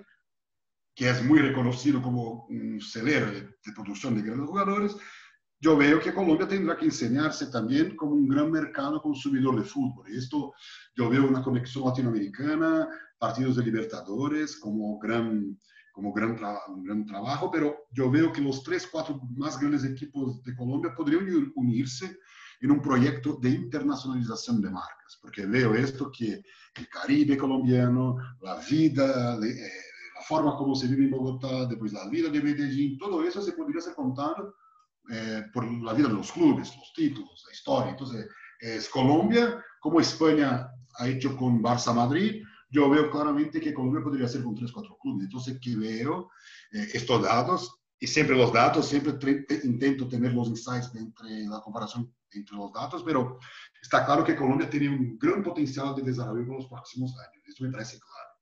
que 0.94 1.08
es 1.08 1.24
muy 1.24 1.38
reconocido 1.38 2.02
como 2.02 2.44
un 2.50 2.78
celero 2.78 3.26
de, 3.26 3.40
de 3.40 3.72
producción 3.74 4.14
de 4.14 4.22
grandes 4.22 4.48
jugadores, 4.48 4.96
yo 5.61 5.74
veo 5.76 5.98
que 5.98 6.12
Colombia 6.12 6.46
tendrá 6.46 6.76
que 6.76 6.85
enseñarse 6.85 7.46
también 7.46 7.96
como 7.96 8.12
un 8.12 8.28
gran 8.28 8.50
mercado 8.50 9.00
consumidor 9.00 9.58
de 9.58 9.64
fútbol. 9.64 10.12
Y 10.12 10.18
esto 10.18 10.52
yo 10.94 11.08
veo 11.08 11.26
una 11.26 11.42
conexión 11.42 11.85
latinoamericana, 11.85 12.87
partidos 13.18 13.56
de 13.56 13.64
Libertadores 13.64 14.58
como 14.58 14.98
gran, 14.98 15.58
como 15.92 16.12
gran, 16.12 16.37
un 16.68 16.85
gran 16.85 17.06
trabajo, 17.06 17.50
pero 17.50 17.87
yo 17.92 18.11
veo 18.11 18.30
que 18.30 18.42
los 18.42 18.62
tres, 18.62 18.87
cuatro 18.90 19.22
más 19.37 19.58
grandes 19.58 19.85
equipos 19.85 20.42
de 20.42 20.54
Colombia 20.54 20.92
podrían 20.94 21.50
unirse 21.54 22.18
en 22.62 22.70
un 22.70 22.81
proyecto 22.81 23.38
de 23.40 23.51
internacionalización 23.51 24.62
de 24.62 24.70
marcas, 24.70 25.18
porque 25.20 25.44
veo 25.46 25.75
esto 25.75 26.11
que 26.16 26.42
el 26.77 26.88
Caribe 26.88 27.37
colombiano, 27.37 28.16
la 28.40 28.57
vida, 28.70 29.37
eh, 29.44 29.70
la 30.14 30.22
forma 30.22 30.57
como 30.57 30.75
se 30.77 30.87
vive 30.87 31.05
en 31.05 31.11
Bogotá, 31.11 31.66
después 31.66 31.92
la 31.92 32.09
vida 32.09 32.31
de 32.31 32.40
Medellín, 32.40 32.96
todo 32.98 33.25
eso 33.25 33.42
se 33.42 33.53
podría 33.53 33.81
ser 33.81 33.94
contado 33.94 34.55
eh, 35.11 35.42
por 35.53 35.70
la 35.83 35.92
vida 35.92 36.07
de 36.07 36.14
los 36.14 36.31
clubes, 36.31 36.72
los 36.77 36.92
títulos, 36.94 37.44
la 37.48 37.53
historia. 37.53 37.90
Entonces, 37.90 38.29
es 38.61 38.88
Colombia, 38.88 39.61
como 39.81 40.01
España 40.01 40.70
ha 40.98 41.09
hecho 41.09 41.37
con 41.37 41.61
Barça 41.61 41.92
Madrid, 41.92 42.44
yo 42.70 42.88
veo 42.88 43.11
claramente 43.11 43.61
que 43.61 43.75
Colombia 43.75 44.05
podría 44.05 44.29
ser 44.29 44.44
con 44.44 44.55
3, 44.55 44.70
4 44.70 44.98
clubes. 45.03 45.25
Entonces, 45.25 45.59
que 45.61 45.75
veo 45.77 46.31
eh, 46.70 46.88
estos 46.94 47.22
datos, 47.22 47.75
y 47.98 48.07
siempre 48.07 48.37
los 48.37 48.53
datos, 48.53 48.87
siempre 48.87 49.14
intento 49.64 50.09
tener 50.09 50.33
los 50.33 50.48
insights 50.48 50.94
entre 50.94 51.44
la 51.46 51.61
comparación 51.61 52.12
entre 52.34 52.56
los 52.56 52.72
datos, 52.72 53.02
pero 53.04 53.38
está 53.80 54.04
claro 54.04 54.24
que 54.24 54.36
Colombia 54.36 54.68
tiene 54.68 54.88
un 54.88 55.18
gran 55.18 55.42
potencial 55.42 55.94
de 55.94 56.02
desarrollo 56.02 56.42
en 56.42 56.56
los 56.56 56.66
próximos 56.66 57.12
años. 57.18 57.42
Eso 57.46 57.64
me 57.64 57.70
parece 57.70 57.98
claro. 57.98 58.32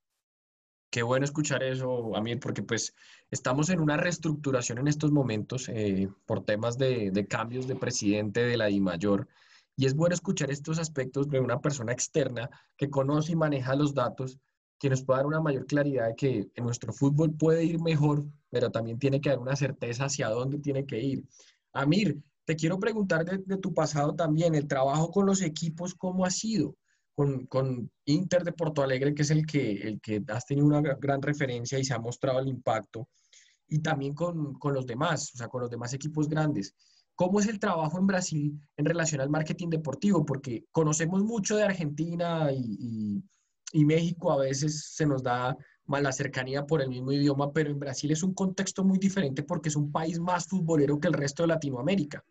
Qué 0.91 1.03
bueno 1.03 1.23
escuchar 1.23 1.63
eso, 1.63 2.15
Amir, 2.17 2.39
porque 2.41 2.63
pues 2.63 2.93
estamos 3.29 3.69
en 3.69 3.79
una 3.79 3.95
reestructuración 3.95 4.77
en 4.77 4.89
estos 4.89 5.09
momentos 5.09 5.69
eh, 5.69 6.09
por 6.25 6.43
temas 6.43 6.77
de, 6.77 7.11
de, 7.11 7.27
cambios 7.27 7.65
de 7.65 7.77
presidente 7.77 8.41
de 8.41 8.57
la 8.57 8.69
mayor 8.69 9.29
Y 9.77 9.85
es 9.85 9.95
bueno 9.95 10.13
escuchar 10.13 10.51
estos 10.51 10.79
aspectos 10.79 11.29
de 11.29 11.39
una 11.39 11.61
persona 11.61 11.93
externa 11.93 12.49
que 12.75 12.89
conoce 12.89 13.31
y 13.31 13.35
maneja 13.37 13.73
los 13.73 13.93
datos, 13.93 14.37
que 14.79 14.89
nos 14.89 15.01
pueda 15.03 15.19
dar 15.19 15.27
una 15.27 15.39
mayor 15.39 15.65
claridad 15.65 16.07
de 16.07 16.15
que 16.15 16.51
en 16.53 16.63
nuestro 16.65 16.91
fútbol 16.91 17.31
puede 17.37 17.63
ir 17.63 17.79
mejor, 17.79 18.25
pero 18.49 18.69
también 18.69 18.99
tiene 18.99 19.21
que 19.21 19.29
dar 19.29 19.39
una 19.39 19.55
certeza 19.55 20.05
hacia 20.05 20.27
dónde 20.27 20.59
tiene 20.59 20.85
que 20.85 20.99
ir. 20.99 21.23
Amir, 21.71 22.21
te 22.51 22.57
quiero 22.57 22.77
preguntar 22.79 23.23
de, 23.23 23.37
de 23.37 23.57
tu 23.57 23.73
pasado 23.73 24.13
también, 24.13 24.55
el 24.55 24.67
trabajo 24.67 25.09
con 25.09 25.25
los 25.25 25.41
equipos, 25.41 25.95
¿cómo 25.95 26.25
ha 26.25 26.29
sido? 26.29 26.75
con, 27.15 27.89
Inter 28.05 28.43
de 28.43 28.51
Porto 28.51 28.83
Alegre, 28.83 29.13
que 29.13 29.21
es 29.21 29.31
el 29.31 29.45
que, 29.45 29.71
el 29.71 30.01
que 30.01 30.21
has 30.27 30.45
tenido 30.45 30.67
una 30.67 30.81
gran 30.81 31.21
referencia 31.21 31.79
y 31.79 31.85
se 31.85 31.93
ha 31.93 31.99
mostrado 31.99 32.39
el 32.39 32.49
impacto, 32.49 33.07
y 33.69 33.79
también 33.79 34.13
con, 34.13 34.57
los 34.61 34.85
demás, 34.85 35.31
o 35.33 35.37
sea, 35.37 35.47
con 35.47 35.61
los 35.61 35.69
demás 35.69 35.93
equipos 35.93 36.27
grandes. 36.27 36.75
¿Cómo 37.15 37.39
es 37.39 37.47
el 37.47 37.57
trabajo 37.57 37.97
en 37.99 38.07
Brasil 38.07 38.59
en 38.75 38.85
relación 38.85 39.21
al 39.21 39.29
marketing 39.29 39.69
deportivo? 39.69 40.25
Porque 40.25 40.65
conocemos 40.71 41.23
mucho 41.23 41.55
de 41.55 41.63
Argentina 41.63 42.51
y, 42.51 43.23
y 43.71 43.85
México, 43.85 44.31
a 44.31 44.37
veces 44.37 44.91
se 44.93 45.05
nos 45.05 45.23
da 45.23 45.55
más 45.85 46.01
la 46.01 46.11
cercanía 46.11 46.65
por 46.65 46.81
el 46.81 46.89
mismo 46.89 47.11
idioma, 47.11 47.53
pero 47.53 47.69
en 47.69 47.79
Brasil 47.79 48.11
es 48.11 48.23
un 48.23 48.33
contexto 48.33 48.83
muy 48.83 48.97
diferente 48.97 49.43
porque 49.43 49.69
es 49.69 49.75
un 49.75 49.91
país 49.91 50.19
más 50.19 50.47
futbolero 50.47 50.99
que 50.99 51.07
el 51.07 51.13
resto 51.13 51.43
de 51.43 51.47
Latinoamérica. 51.47 52.23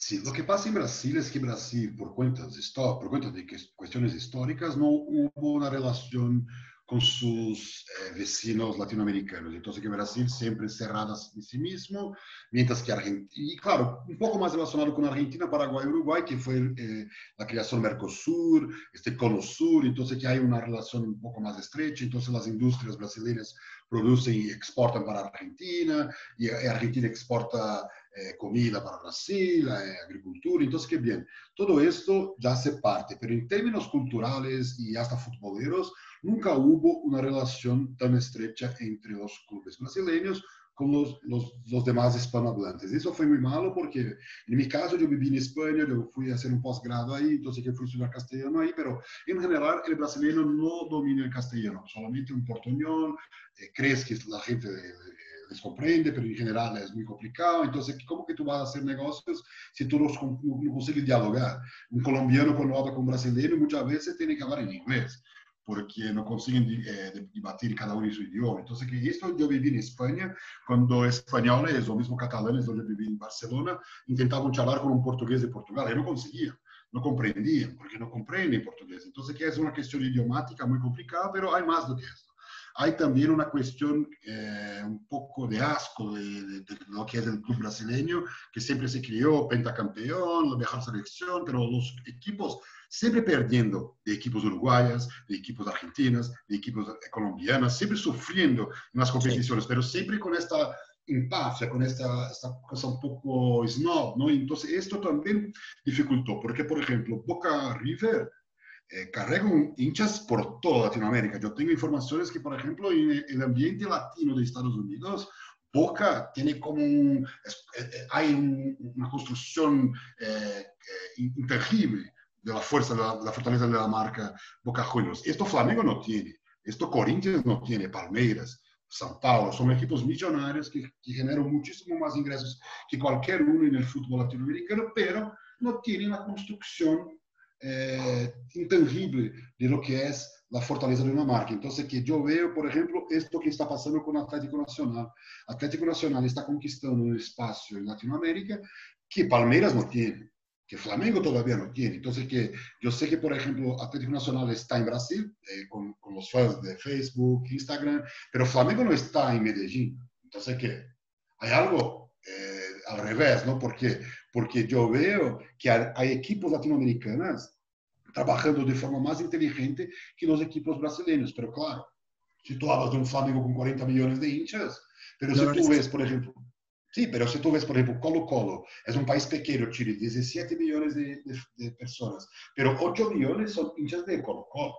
Sí, 0.00 0.20
lo 0.24 0.32
que 0.32 0.44
pasa 0.44 0.68
en 0.68 0.74
Brasil 0.74 1.16
es 1.16 1.28
que 1.28 1.40
Brasil, 1.40 1.92
por 1.96 2.14
cuentas, 2.14 2.72
por 2.72 3.08
cuentas 3.10 3.34
de 3.34 3.44
cuestiones 3.74 4.14
históricas, 4.14 4.76
no 4.76 4.86
hubo 4.86 5.52
una 5.54 5.68
relación 5.70 6.46
con 6.86 7.00
sus 7.00 7.84
eh, 7.84 8.14
vecinos 8.16 8.78
latinoamericanos. 8.78 9.52
Entonces, 9.52 9.82
que 9.82 9.88
Brasil 9.88 10.30
siempre 10.30 10.68
cerrada 10.68 11.14
en 11.34 11.42
sí 11.42 11.58
mismo, 11.58 12.16
mientras 12.52 12.82
que 12.82 12.92
Argentina, 12.92 13.28
y 13.34 13.56
claro, 13.56 14.04
un 14.08 14.16
poco 14.16 14.38
más 14.38 14.52
relacionado 14.52 14.94
con 14.94 15.04
Argentina, 15.04 15.50
Paraguay 15.50 15.86
Uruguay, 15.86 16.22
que 16.24 16.38
fue 16.38 16.72
eh, 16.76 17.06
la 17.36 17.46
creación 17.46 17.82
Mercosur, 17.82 18.72
este 18.92 19.16
Cono 19.16 19.42
Sur, 19.42 19.84
entonces 19.84 20.16
que 20.16 20.28
hay 20.28 20.38
una 20.38 20.60
relación 20.60 21.02
un 21.02 21.20
poco 21.20 21.40
más 21.40 21.58
estrecha, 21.58 22.04
entonces 22.04 22.32
las 22.32 22.46
industrias 22.46 22.96
brasileñas 22.96 23.54
producen 23.90 24.34
y 24.34 24.50
exportan 24.50 25.04
para 25.04 25.20
Argentina, 25.20 26.08
y 26.38 26.48
Argentina 26.48 27.08
exporta 27.08 27.86
eh, 28.18 28.36
comida 28.36 28.82
para 28.82 28.98
Brasil, 28.98 29.68
eh, 29.68 29.94
agricultura, 30.04 30.64
entonces 30.64 30.88
qué 30.88 30.96
bien. 30.96 31.24
Todo 31.54 31.80
esto 31.80 32.34
ya 32.38 32.52
hace 32.52 32.72
parte, 32.78 33.16
pero 33.20 33.32
en 33.32 33.46
términos 33.46 33.86
culturales 33.88 34.76
y 34.80 34.96
hasta 34.96 35.16
futboleros, 35.16 35.92
nunca 36.22 36.56
hubo 36.56 36.98
una 37.02 37.20
relación 37.20 37.96
tan 37.96 38.16
estrecha 38.16 38.74
entre 38.80 39.12
los 39.12 39.32
clubes 39.48 39.78
brasileños 39.78 40.44
con 40.74 40.90
los, 40.92 41.18
los, 41.22 41.54
los, 41.66 41.84
demás 41.84 42.16
hispanohablantes. 42.16 42.92
Eso 42.92 43.12
fue 43.12 43.26
muy 43.26 43.38
malo 43.38 43.72
porque 43.72 44.00
en 44.00 44.56
mi 44.56 44.68
caso 44.68 44.96
yo 44.96 45.08
viví 45.08 45.28
en 45.28 45.34
España, 45.34 45.84
yo 45.88 46.08
fui 46.14 46.30
a 46.30 46.34
hacer 46.34 46.52
un 46.52 46.62
posgrado 46.62 47.14
ahí, 47.14 47.30
entonces 47.30 47.64
que 47.64 47.72
fui 47.72 47.84
a 47.84 47.86
estudiar 47.86 48.10
castellano 48.10 48.60
ahí, 48.60 48.72
pero 48.76 49.00
en 49.26 49.40
general 49.40 49.82
el 49.86 49.96
brasileño 49.96 50.44
no 50.44 50.88
domina 50.88 51.24
el 51.24 51.32
castellano, 51.32 51.84
solamente 51.86 52.32
un 52.32 52.44
portuñol, 52.44 53.16
eh, 53.58 53.70
crees 53.74 54.04
que 54.04 54.16
la 54.28 54.40
gente 54.40 54.68
de, 54.70 54.94
les 55.48 55.60
comprende, 55.60 56.12
pero 56.12 56.26
en 56.26 56.34
general 56.34 56.76
es 56.76 56.94
muy 56.94 57.04
complicado. 57.04 57.64
Entonces, 57.64 57.96
¿cómo 58.06 58.26
que 58.26 58.34
tú 58.34 58.44
vas 58.44 58.60
a 58.60 58.62
hacer 58.62 58.84
negocios 58.84 59.44
si 59.72 59.86
tú 59.86 59.98
no, 59.98 60.08
no 60.08 60.72
consigues 60.72 61.04
dialogar? 61.04 61.60
Un 61.90 62.02
colombiano 62.02 62.54
cuando 62.54 62.78
habla 62.78 62.92
con 62.92 63.00
un 63.00 63.06
brasileño 63.06 63.56
muchas 63.56 63.86
veces 63.86 64.16
tiene 64.16 64.36
que 64.36 64.42
hablar 64.42 64.60
en 64.60 64.72
inglés 64.72 65.22
porque 65.64 66.10
no 66.14 66.24
consiguen 66.24 66.82
eh, 66.86 67.28
debatir 67.34 67.74
cada 67.74 67.92
uno 67.92 68.06
en 68.06 68.12
su 68.14 68.22
idioma. 68.22 68.60
Entonces, 68.60 68.88
que 68.88 69.06
esto 69.06 69.36
yo 69.36 69.46
viví 69.46 69.68
en 69.68 69.78
España, 69.78 70.34
cuando 70.66 71.04
españoles 71.04 71.86
o 71.90 71.94
mismo 71.94 72.16
catalanes, 72.16 72.64
donde 72.64 72.86
viví 72.86 73.06
en 73.06 73.18
Barcelona, 73.18 73.78
intentaban 74.06 74.50
charlar 74.50 74.80
con 74.80 74.92
un 74.92 75.02
portugués 75.02 75.42
de 75.42 75.48
Portugal, 75.48 75.92
y 75.92 75.94
no 75.94 76.06
conseguían, 76.06 76.58
no 76.90 77.02
comprendían, 77.02 77.76
porque 77.76 77.98
no 77.98 78.08
comprenden 78.08 78.64
portugués. 78.64 79.04
Entonces, 79.04 79.36
que 79.36 79.46
es 79.46 79.58
una 79.58 79.74
cuestión 79.74 80.02
idiomática 80.02 80.64
muy 80.64 80.78
complicada, 80.78 81.30
pero 81.30 81.54
hay 81.54 81.62
más 81.66 81.86
de 81.94 82.02
eso 82.02 82.27
hay 82.80 82.96
también 82.96 83.30
una 83.30 83.50
cuestión 83.50 84.08
eh, 84.24 84.80
un 84.84 85.04
poco 85.08 85.48
de 85.48 85.58
asco 85.58 86.14
de, 86.14 86.64
lo 86.86 87.04
que 87.04 87.18
es 87.18 87.26
el 87.26 87.40
club 87.40 87.58
brasileño, 87.58 88.24
que 88.52 88.60
siempre 88.60 88.86
se 88.86 89.02
crió 89.02 89.48
pentacampeón, 89.48 90.50
la 90.50 90.56
mejor 90.56 90.80
selección, 90.82 91.42
pero 91.44 91.68
los 91.68 91.96
equipos 92.06 92.60
siempre 92.88 93.22
perdiendo 93.22 93.98
de 94.04 94.14
equipos 94.14 94.44
uruguayas, 94.44 95.08
de 95.28 95.36
equipos 95.36 95.66
argentinos, 95.66 96.32
de 96.46 96.56
equipos 96.56 96.86
colombianos, 97.10 97.76
siempre 97.76 97.98
sufriendo 97.98 98.70
en 98.94 99.00
las 99.00 99.10
competiciones, 99.10 99.66
pero 99.66 99.82
siempre 99.82 100.20
con 100.20 100.36
esta 100.36 100.72
impasse, 101.08 101.68
con 101.68 101.82
esta, 101.82 102.30
esta, 102.30 102.48
cosa 102.68 102.86
un 102.86 103.00
poco 103.00 103.66
snob, 103.66 104.16
¿no? 104.16 104.30
Entonces 104.30 104.70
esto 104.70 105.00
también 105.00 105.52
dificultó, 105.84 106.38
porque 106.40 106.62
por 106.62 106.78
ejemplo 106.78 107.24
Boca 107.26 107.74
River 107.74 108.30
eh, 108.90 109.10
cargan 109.10 109.74
hinchas 109.76 110.20
por 110.20 110.60
toda 110.60 110.86
Latinoamérica. 110.86 111.38
Yo 111.38 111.52
tengo 111.52 111.70
informaciones 111.70 112.30
que, 112.30 112.40
por 112.40 112.58
ejemplo, 112.58 112.90
en 112.90 113.24
el 113.28 113.42
ambiente 113.42 113.84
latino 113.84 114.36
de 114.36 114.44
Estados 114.44 114.74
Unidos, 114.74 115.28
Boca 115.72 116.30
tiene 116.32 116.58
como 116.58 116.82
un, 116.82 117.26
eh, 117.26 117.80
eh, 117.80 118.06
hay 118.10 118.32
una 118.78 119.08
construcción 119.10 119.92
eh, 120.18 120.66
intangible 121.18 122.14
de 122.42 122.54
la 122.54 122.60
fuerza, 122.60 122.94
de 122.94 123.00
la, 123.00 123.32
fortaleza 123.32 123.66
de 123.66 123.74
la 123.74 123.86
marca 123.86 124.34
Boca 124.62 124.82
Juniors. 124.82 125.26
Esto 125.26 125.44
Flamengo 125.44 125.82
no 125.82 126.00
tiene, 126.00 126.36
esto 126.64 126.90
Corinthians 126.90 127.44
no 127.44 127.62
tiene, 127.62 127.88
Palmeiras, 127.88 128.62
São 128.88 129.20
Paulo, 129.20 129.52
son 129.52 129.70
equipos 129.70 130.04
millonarios 130.06 130.70
que, 130.70 130.90
que 131.02 131.12
generan 131.12 131.52
muchísimo 131.52 131.98
más 131.98 132.16
ingresos 132.16 132.58
que 132.88 132.98
cualquier 132.98 133.42
uno 133.42 133.68
en 133.68 133.74
el 133.74 133.84
fútbol 133.84 134.20
latinoamericano, 134.20 134.84
pero 134.94 135.34
no 135.60 135.80
tienen 135.80 136.10
la 136.10 136.24
construcción 136.24 137.17
eh, 137.60 138.32
intangible 138.54 139.32
de 139.58 139.68
lo 139.68 139.80
que 139.80 140.06
es 140.06 140.38
la 140.50 140.60
fortaleza 140.60 141.02
de 141.02 141.10
una 141.10 141.24
marca. 141.24 141.52
Entonces, 141.52 141.86
que 141.86 142.02
yo 142.02 142.22
veo, 142.22 142.54
por 142.54 142.68
ejemplo, 142.68 143.06
esto 143.10 143.38
que 143.38 143.50
está 143.50 143.68
pasando 143.68 144.02
con 144.02 144.16
Atlético 144.16 144.58
Nacional. 144.58 145.08
Atlético 145.46 145.84
Nacional 145.84 146.24
está 146.24 146.46
conquistando 146.46 147.02
un 147.02 147.16
espacio 147.16 147.76
en 147.76 147.86
Latinoamérica 147.86 148.60
que 149.08 149.24
Palmeiras 149.24 149.74
no 149.74 149.88
tiene, 149.88 150.30
que 150.66 150.76
Flamengo 150.76 151.20
todavía 151.20 151.56
no 151.56 151.70
tiene. 151.72 151.96
Entonces, 151.96 152.26
que 152.26 152.52
yo 152.80 152.90
sé 152.90 153.08
que, 153.08 153.18
por 153.18 153.32
ejemplo, 153.32 153.80
Atlético 153.82 154.12
Nacional 154.12 154.50
está 154.50 154.78
en 154.78 154.86
Brasil, 154.86 155.36
eh, 155.42 155.68
con, 155.68 155.96
los 156.14 156.30
fans 156.30 156.60
de 156.62 156.76
Facebook, 156.76 157.44
Instagram, 157.50 158.02
pero 158.32 158.46
Flamengo 158.46 158.84
no 158.84 158.92
está 158.92 159.34
en 159.34 159.42
Medellín. 159.42 159.98
Entonces, 160.24 160.56
que 160.56 160.84
hay 161.40 161.50
algo 161.50 162.12
eh, 162.26 162.68
al 162.88 163.00
revés, 163.00 163.46
¿no? 163.46 163.58
Porque 163.58 164.00
porque 164.32 164.66
yo 164.66 164.90
veo 164.90 165.38
que 165.58 165.70
hay, 165.70 166.12
equipos 166.12 166.52
latinoamericanos 166.52 167.54
trabajando 168.12 168.64
de 168.64 168.74
forma 168.74 168.98
más 168.98 169.20
inteligente 169.20 169.90
que 170.16 170.26
los 170.26 170.40
equipos 170.40 170.80
brasileños. 170.80 171.32
Pero 171.32 171.52
claro, 171.52 171.86
si 172.42 172.58
tú 172.58 172.70
hablas 172.70 172.92
de 172.92 172.98
un 172.98 173.06
Flamengo 173.06 173.42
con 173.42 173.54
40 173.54 173.86
millones 173.86 174.20
de 174.20 174.28
hinchas, 174.28 174.80
pero 175.18 175.34
si 175.34 175.60
tú 175.60 175.68
ves, 175.68 175.88
por 175.88 176.02
ejemplo, 176.02 176.34
sí, 176.92 177.06
pero 177.06 177.26
si 177.26 177.38
tú 177.38 177.52
ves, 177.52 177.64
por 177.64 177.76
ejemplo, 177.76 178.00
Colo 178.00 178.26
Colo, 178.26 178.64
es 178.86 178.96
un 178.96 179.06
país 179.06 179.26
pequeño, 179.26 179.70
Chile, 179.70 179.94
17 179.94 180.56
millones 180.56 180.94
de, 180.94 181.22
de 181.56 181.70
personas, 181.72 182.28
pero 182.54 182.76
8 182.80 183.10
millones 183.10 183.52
son 183.52 183.72
hinchas 183.76 184.06
de 184.06 184.22
Colo 184.22 184.46
Colo. 184.50 184.74